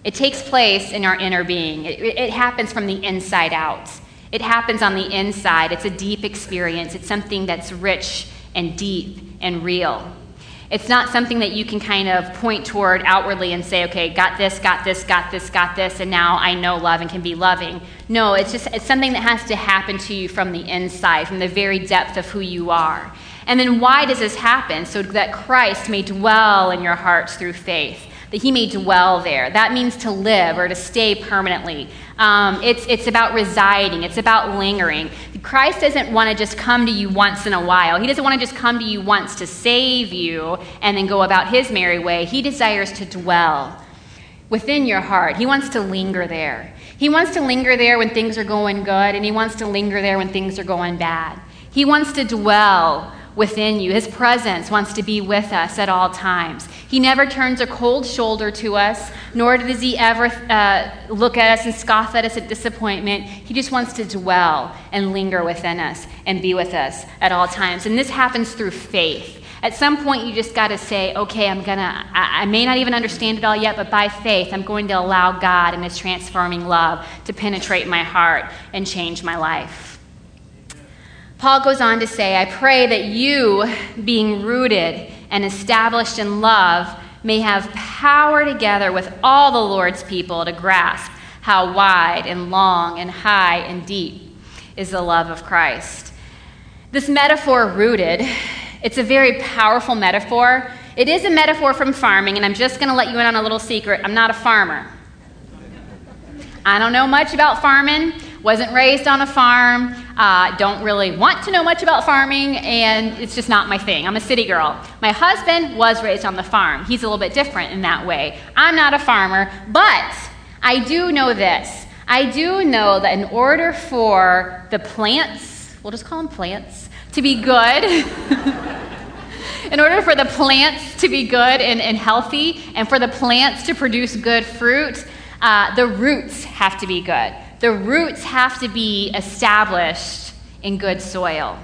It 0.03 0.13
takes 0.13 0.41
place 0.41 0.91
in 0.91 1.05
our 1.05 1.15
inner 1.15 1.45
being, 1.45 1.85
it, 1.85 2.01
it 2.01 2.31
happens 2.31 2.73
from 2.73 2.85
the 2.85 3.01
inside 3.01 3.53
out. 3.53 3.89
It 4.35 4.41
happens 4.41 4.81
on 4.81 4.95
the 4.95 5.09
inside. 5.17 5.71
It's 5.71 5.85
a 5.85 5.89
deep 5.89 6.25
experience. 6.25 6.93
It's 6.93 7.07
something 7.07 7.45
that's 7.45 7.71
rich 7.71 8.27
and 8.53 8.77
deep 8.77 9.17
and 9.39 9.63
real. 9.63 10.13
It's 10.69 10.89
not 10.89 11.07
something 11.07 11.39
that 11.39 11.53
you 11.53 11.63
can 11.63 11.79
kind 11.79 12.09
of 12.09 12.33
point 12.33 12.65
toward 12.65 13.01
outwardly 13.05 13.53
and 13.53 13.63
say, 13.63 13.85
okay, 13.85 14.09
got 14.09 14.37
this, 14.37 14.59
got 14.59 14.83
this, 14.83 15.05
got 15.05 15.31
this, 15.31 15.49
got 15.49 15.77
this, 15.77 16.01
and 16.01 16.11
now 16.11 16.37
I 16.37 16.53
know 16.53 16.75
love 16.75 16.99
and 16.99 17.09
can 17.09 17.21
be 17.21 17.33
loving. 17.33 17.79
No, 18.09 18.33
it's 18.33 18.51
just 18.51 18.67
it's 18.73 18.83
something 18.83 19.13
that 19.13 19.23
has 19.23 19.41
to 19.45 19.55
happen 19.55 19.97
to 19.99 20.13
you 20.13 20.27
from 20.27 20.51
the 20.51 20.69
inside, 20.69 21.29
from 21.29 21.39
the 21.39 21.47
very 21.47 21.79
depth 21.79 22.17
of 22.17 22.25
who 22.25 22.41
you 22.41 22.71
are. 22.71 23.13
And 23.47 23.57
then 23.57 23.79
why 23.79 24.03
does 24.03 24.19
this 24.19 24.35
happen? 24.35 24.85
So 24.85 25.01
that 25.01 25.31
Christ 25.31 25.89
may 25.89 26.01
dwell 26.01 26.71
in 26.71 26.81
your 26.81 26.95
hearts 26.95 27.37
through 27.37 27.53
faith 27.53 28.05
that 28.31 28.41
he 28.41 28.51
may 28.51 28.67
dwell 28.67 29.21
there. 29.21 29.49
That 29.49 29.73
means 29.73 29.95
to 29.97 30.11
live 30.11 30.57
or 30.57 30.67
to 30.67 30.75
stay 30.75 31.15
permanently. 31.15 31.89
Um, 32.17 32.61
it's, 32.63 32.85
it's 32.87 33.07
about 33.07 33.33
residing, 33.33 34.03
it's 34.03 34.17
about 34.17 34.57
lingering. 34.57 35.09
Christ 35.43 35.81
doesn't 35.81 36.11
want 36.11 36.29
to 36.29 36.35
just 36.35 36.57
come 36.57 36.85
to 36.85 36.91
you 36.91 37.09
once 37.09 37.45
in 37.45 37.53
a 37.53 37.63
while. 37.63 37.99
He 37.99 38.07
doesn't 38.07 38.23
want 38.23 38.33
to 38.33 38.39
just 38.39 38.55
come 38.55 38.79
to 38.79 38.85
you 38.85 39.01
once 39.01 39.35
to 39.35 39.47
save 39.47 40.13
you 40.13 40.57
and 40.81 40.97
then 40.97 41.07
go 41.07 41.23
about 41.23 41.49
his 41.49 41.71
merry 41.71 41.99
way. 41.99 42.25
He 42.25 42.41
desires 42.41 42.91
to 42.93 43.05
dwell 43.05 43.81
within 44.49 44.85
your 44.85 45.01
heart. 45.01 45.37
He 45.37 45.45
wants 45.45 45.69
to 45.69 45.81
linger 45.81 46.27
there. 46.27 46.73
He 46.97 47.09
wants 47.09 47.31
to 47.31 47.41
linger 47.41 47.75
there 47.75 47.97
when 47.97 48.09
things 48.09 48.37
are 48.37 48.43
going 48.43 48.83
good, 48.83 49.15
and 49.15 49.25
he 49.25 49.31
wants 49.31 49.55
to 49.55 49.67
linger 49.67 50.01
there 50.01 50.17
when 50.17 50.29
things 50.29 50.57
are 50.57 50.63
going 50.63 50.97
bad. 50.97 51.39
He 51.69 51.83
wants 51.83 52.13
to 52.13 52.23
dwell 52.23 53.13
within 53.35 53.81
you. 53.81 53.91
His 53.91 54.07
presence 54.07 54.71
wants 54.71 54.93
to 54.93 55.03
be 55.03 55.19
with 55.19 55.51
us 55.51 55.77
at 55.77 55.89
all 55.89 56.09
times. 56.09 56.69
He 56.87 56.99
never 56.99 57.25
turns 57.25 57.61
a 57.61 57.67
cold 57.67 58.05
shoulder 58.05 58.51
to 58.51 58.75
us, 58.75 59.11
nor 59.33 59.57
does 59.57 59.81
he 59.81 59.97
ever 59.97 60.25
uh, 60.25 60.91
look 61.09 61.35
at 61.35 61.57
us 61.57 61.65
and 61.65 61.73
scoff 61.73 62.13
at 62.15 62.25
us 62.25 62.37
at 62.37 62.47
disappointment. 62.47 63.23
He 63.23 63.53
just 63.53 63.71
wants 63.71 63.93
to 63.93 64.05
dwell 64.05 64.75
and 64.91 65.11
linger 65.11 65.43
within 65.43 65.79
us 65.79 66.05
and 66.25 66.41
be 66.41 66.53
with 66.53 66.73
us 66.73 67.05
at 67.21 67.31
all 67.31 67.47
times. 67.47 67.85
And 67.85 67.97
this 67.97 68.09
happens 68.09 68.53
through 68.53 68.71
faith. 68.71 69.41
At 69.63 69.73
some 69.73 70.03
point, 70.03 70.25
you 70.25 70.33
just 70.33 70.53
got 70.53 70.67
to 70.67 70.77
say, 70.77 71.15
okay, 71.15 71.49
I'm 71.49 71.63
going 71.63 71.79
to, 71.79 72.05
I 72.13 72.45
may 72.45 72.65
not 72.65 72.77
even 72.77 72.93
understand 72.93 73.39
it 73.39 73.43
all 73.43 73.55
yet, 73.55 73.75
but 73.75 73.89
by 73.89 74.09
faith, 74.09 74.53
I'm 74.53 74.61
going 74.61 74.87
to 74.89 74.93
allow 74.93 75.39
God 75.39 75.73
and 75.73 75.83
His 75.83 75.97
transforming 75.97 76.67
love 76.67 77.03
to 77.25 77.33
penetrate 77.33 77.87
my 77.87 78.03
heart 78.03 78.45
and 78.73 78.85
change 78.85 79.23
my 79.23 79.37
life. 79.37 79.97
Paul 81.39 81.63
goes 81.63 81.81
on 81.81 81.99
to 81.99 82.07
say, 82.07 82.37
I 82.37 82.45
pray 82.45 82.85
that 82.87 83.05
you, 83.05 83.65
being 84.03 84.43
rooted 84.43 85.11
and 85.35 85.43
established 85.43 86.17
in 86.17 86.39
love, 86.39 86.87
may 87.21 87.41
have 87.41 87.69
power 87.73 88.45
together 88.45 88.93
with 88.93 89.13
all 89.21 89.51
the 89.51 89.59
Lord's 89.59 90.01
people 90.01 90.45
to 90.45 90.53
grasp 90.53 91.11
how 91.41 91.73
wide 91.73 92.25
and 92.25 92.49
long 92.49 92.99
and 92.99 93.11
high 93.11 93.57
and 93.57 93.85
deep 93.85 94.33
is 94.77 94.91
the 94.91 95.01
love 95.01 95.29
of 95.29 95.43
Christ. 95.43 96.13
This 96.93 97.09
metaphor, 97.09 97.67
rooted, 97.67 98.25
it's 98.81 98.97
a 98.97 99.03
very 99.03 99.41
powerful 99.41 99.93
metaphor. 99.93 100.71
It 100.95 101.09
is 101.09 101.25
a 101.25 101.29
metaphor 101.29 101.73
from 101.73 101.91
farming, 101.91 102.37
and 102.37 102.45
I'm 102.45 102.53
just 102.53 102.79
going 102.79 102.87
to 102.87 102.95
let 102.95 103.09
you 103.09 103.19
in 103.19 103.25
on 103.25 103.35
a 103.35 103.41
little 103.41 103.59
secret. 103.59 103.99
I'm 104.05 104.13
not 104.13 104.29
a 104.29 104.33
farmer. 104.33 104.87
I 106.65 106.79
don't 106.79 106.93
know 106.93 107.07
much 107.07 107.33
about 107.33 107.61
farming, 107.61 108.13
wasn't 108.45 108.71
raised 108.73 109.07
on 109.07 109.21
a 109.21 109.25
farm. 109.25 109.95
Uh, 110.15 110.55
don't 110.57 110.83
really 110.83 111.17
want 111.17 111.43
to 111.43 111.51
know 111.51 111.63
much 111.63 111.81
about 111.81 112.05
farming, 112.05 112.57
and 112.57 113.19
it's 113.19 113.33
just 113.33 113.49
not 113.49 113.67
my 113.67 113.79
thing. 113.79 114.05
I'm 114.05 114.15
a 114.15 114.21
city 114.21 114.45
girl. 114.45 114.79
My 115.01 115.11
husband 115.11 115.75
was 115.75 116.03
raised 116.03 116.25
on 116.25 116.35
the 116.35 116.43
farm. 116.43 116.85
He's 116.85 117.01
a 117.01 117.07
little 117.07 117.17
bit 117.17 117.33
different 117.33 117.73
in 117.73 117.81
that 117.81 118.05
way. 118.05 118.39
I'm 118.55 118.75
not 118.75 118.93
a 118.93 118.99
farmer, 118.99 119.51
but 119.69 120.15
I 120.61 120.83
do 120.85 121.11
know 121.11 121.33
this. 121.33 121.87
I 122.07 122.29
do 122.29 122.63
know 122.63 122.99
that 122.99 123.17
in 123.17 123.25
order 123.25 123.73
for 123.73 124.67
the 124.69 124.77
plants, 124.77 125.75
we'll 125.81 125.89
just 125.89 126.05
call 126.05 126.19
them 126.19 126.27
plants, 126.27 126.87
to 127.13 127.23
be 127.23 127.41
good, 127.41 127.83
in 129.71 129.79
order 129.79 130.03
for 130.03 130.13
the 130.13 130.25
plants 130.25 131.01
to 131.01 131.09
be 131.09 131.27
good 131.27 131.61
and, 131.61 131.81
and 131.81 131.97
healthy, 131.97 132.63
and 132.75 132.87
for 132.87 132.99
the 132.99 133.07
plants 133.07 133.65
to 133.65 133.73
produce 133.73 134.15
good 134.15 134.45
fruit, 134.45 135.03
uh, 135.41 135.73
the 135.73 135.87
roots 135.87 136.43
have 136.43 136.79
to 136.79 136.85
be 136.85 137.01
good 137.01 137.33
the 137.59 137.71
roots 137.71 138.23
have 138.23 138.59
to 138.59 138.67
be 138.67 139.09
established 139.15 140.33
in 140.63 140.77
good 140.77 141.01
soil. 141.01 141.57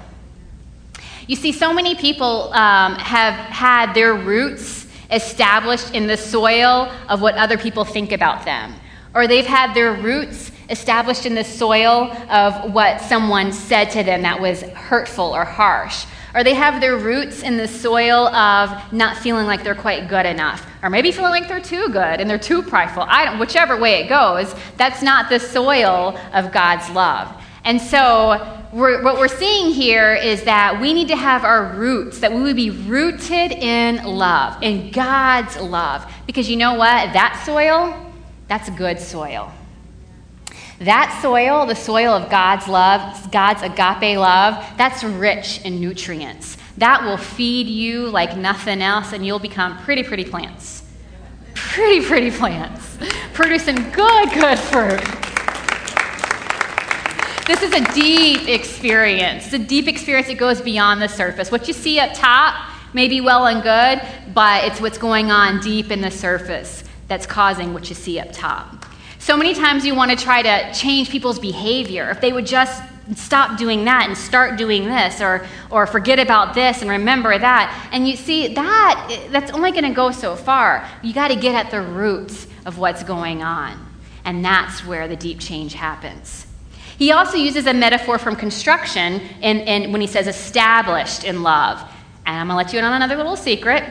You 1.26 1.36
see, 1.36 1.52
so 1.52 1.72
many 1.72 1.94
people 1.94 2.52
um, 2.52 2.94
have 2.96 3.34
had 3.34 3.94
their 3.94 4.14
roots 4.14 4.86
established 5.10 5.94
in 5.94 6.06
the 6.06 6.16
soil 6.16 6.90
of 7.08 7.20
what 7.20 7.34
other 7.36 7.58
people 7.58 7.84
think 7.84 8.12
about 8.12 8.44
them, 8.44 8.74
or 9.14 9.26
they've 9.26 9.46
had 9.46 9.74
their 9.74 9.92
roots 9.92 10.50
established 10.70 11.26
in 11.26 11.34
the 11.34 11.44
soil 11.44 12.10
of 12.30 12.72
what 12.72 13.00
someone 13.00 13.52
said 13.52 13.90
to 13.90 14.02
them 14.02 14.22
that 14.22 14.40
was 14.40 14.62
hurtful 14.62 15.34
or 15.34 15.44
harsh 15.44 16.06
or 16.34 16.42
they 16.44 16.54
have 16.54 16.80
their 16.80 16.96
roots 16.96 17.42
in 17.42 17.56
the 17.56 17.68
soil 17.68 18.28
of 18.28 18.92
not 18.92 19.16
feeling 19.18 19.46
like 19.46 19.62
they're 19.62 19.74
quite 19.74 20.08
good 20.08 20.26
enough, 20.26 20.66
or 20.82 20.90
maybe 20.90 21.12
feeling 21.12 21.30
like 21.30 21.48
they're 21.48 21.60
too 21.60 21.88
good 21.88 22.20
and 22.20 22.28
they're 22.28 22.38
too 22.38 22.62
prideful. 22.62 23.04
I 23.06 23.24
don't, 23.24 23.38
whichever 23.38 23.78
way 23.78 24.02
it 24.02 24.08
goes, 24.08 24.54
that's 24.76 25.02
not 25.02 25.28
the 25.28 25.38
soil 25.38 26.18
of 26.32 26.52
God's 26.52 26.88
love. 26.90 27.28
And 27.64 27.80
so, 27.80 28.58
we're, 28.72 29.02
what 29.02 29.18
we're 29.18 29.28
seeing 29.28 29.70
here 29.72 30.14
is 30.14 30.44
that 30.44 30.80
we 30.80 30.94
need 30.94 31.08
to 31.08 31.16
have 31.16 31.44
our 31.44 31.74
roots, 31.74 32.20
that 32.20 32.32
we 32.32 32.40
would 32.40 32.56
be 32.56 32.70
rooted 32.70 33.52
in 33.52 34.02
love, 34.02 34.60
in 34.62 34.90
God's 34.90 35.56
love. 35.60 36.10
Because 36.26 36.48
you 36.48 36.56
know 36.56 36.74
what? 36.74 37.12
That 37.12 37.40
soil, 37.44 37.94
that's 38.48 38.70
good 38.70 38.98
soil. 38.98 39.52
That 40.80 41.18
soil, 41.22 41.66
the 41.66 41.74
soil 41.74 42.12
of 42.12 42.30
God's 42.30 42.66
love, 42.66 43.30
God's 43.30 43.62
agape 43.62 44.18
love, 44.18 44.64
that's 44.76 45.04
rich 45.04 45.60
in 45.64 45.80
nutrients. 45.80 46.56
That 46.78 47.04
will 47.04 47.16
feed 47.16 47.66
you 47.66 48.08
like 48.08 48.36
nothing 48.36 48.82
else, 48.82 49.12
and 49.12 49.24
you'll 49.24 49.38
become 49.38 49.78
pretty, 49.78 50.02
pretty 50.02 50.24
plants. 50.24 50.82
Pretty, 51.54 52.04
pretty 52.04 52.30
plants, 52.30 52.98
producing 53.34 53.76
good, 53.90 54.30
good 54.32 54.58
fruit. 54.58 55.00
This 57.46 57.62
is 57.62 57.72
a 57.72 57.92
deep 57.92 58.48
experience. 58.48 59.46
It's 59.46 59.54
a 59.54 59.58
deep 59.58 59.88
experience 59.88 60.28
that 60.28 60.38
goes 60.38 60.60
beyond 60.60 61.02
the 61.02 61.08
surface. 61.08 61.50
What 61.50 61.68
you 61.68 61.74
see 61.74 61.98
up 61.98 62.14
top 62.14 62.54
may 62.94 63.08
be 63.08 63.20
well 63.20 63.46
and 63.46 63.62
good, 63.62 64.00
but 64.32 64.64
it's 64.64 64.80
what's 64.80 64.98
going 64.98 65.30
on 65.30 65.60
deep 65.60 65.90
in 65.90 66.00
the 66.00 66.10
surface 66.10 66.84
that's 67.08 67.26
causing 67.26 67.74
what 67.74 67.88
you 67.88 67.94
see 67.94 68.18
up 68.20 68.32
top. 68.32 68.81
So 69.22 69.36
many 69.36 69.54
times 69.54 69.86
you 69.86 69.94
want 69.94 70.10
to 70.10 70.16
try 70.16 70.42
to 70.42 70.74
change 70.74 71.08
people's 71.08 71.38
behavior. 71.38 72.10
If 72.10 72.20
they 72.20 72.32
would 72.32 72.44
just 72.44 72.82
stop 73.14 73.56
doing 73.56 73.84
that 73.84 74.08
and 74.08 74.18
start 74.18 74.58
doing 74.58 74.86
this 74.86 75.20
or 75.20 75.46
or 75.70 75.86
forget 75.86 76.18
about 76.18 76.54
this 76.54 76.82
and 76.82 76.90
remember 76.90 77.38
that. 77.38 77.88
And 77.92 78.08
you 78.08 78.16
see 78.16 78.52
that 78.54 79.28
that's 79.30 79.52
only 79.52 79.70
going 79.70 79.84
to 79.84 79.94
go 79.94 80.10
so 80.10 80.34
far. 80.34 80.88
You 81.04 81.14
got 81.14 81.28
to 81.28 81.36
get 81.36 81.54
at 81.54 81.70
the 81.70 81.80
roots 81.80 82.48
of 82.66 82.78
what's 82.78 83.04
going 83.04 83.44
on. 83.44 83.78
And 84.24 84.44
that's 84.44 84.84
where 84.84 85.06
the 85.06 85.14
deep 85.14 85.38
change 85.38 85.74
happens. 85.74 86.48
He 86.98 87.12
also 87.12 87.36
uses 87.36 87.66
a 87.66 87.74
metaphor 87.74 88.18
from 88.18 88.34
construction 88.34 89.20
in, 89.40 89.60
in 89.60 89.92
when 89.92 90.00
he 90.00 90.08
says 90.08 90.26
established 90.26 91.22
in 91.22 91.44
love. 91.44 91.80
And 92.26 92.36
I'm 92.36 92.48
going 92.48 92.58
to 92.58 92.64
let 92.64 92.72
you 92.72 92.80
in 92.80 92.84
on 92.84 92.94
another 92.94 93.14
little 93.14 93.36
secret. 93.36 93.84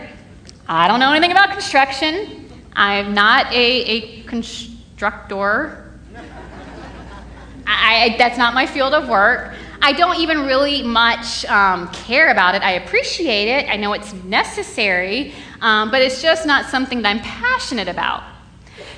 I 0.68 0.90
don't 0.90 1.00
know 1.00 1.12
anything 1.14 1.32
about 1.32 1.52
construction. 1.52 2.50
I'm 2.74 3.14
not 3.14 3.46
a, 3.54 3.56
a 3.56 4.24
construction 4.24 4.71
instructor. 5.02 5.92
I, 7.66 8.16
that's 8.20 8.38
not 8.38 8.54
my 8.54 8.68
field 8.68 8.94
of 8.94 9.10
work. 9.10 9.56
I 9.82 9.94
don't 9.94 10.18
even 10.18 10.46
really 10.46 10.84
much 10.84 11.44
um, 11.46 11.88
care 11.88 12.30
about 12.32 12.54
it. 12.54 12.62
I 12.62 12.74
appreciate 12.74 13.48
it. 13.48 13.68
I 13.68 13.78
know 13.78 13.94
it's 13.94 14.14
necessary, 14.14 15.34
um, 15.62 15.90
but 15.90 16.04
it's 16.04 16.22
just 16.22 16.46
not 16.46 16.68
something 16.68 17.02
that 17.02 17.10
I'm 17.10 17.22
passionate 17.22 17.88
about. 17.88 18.22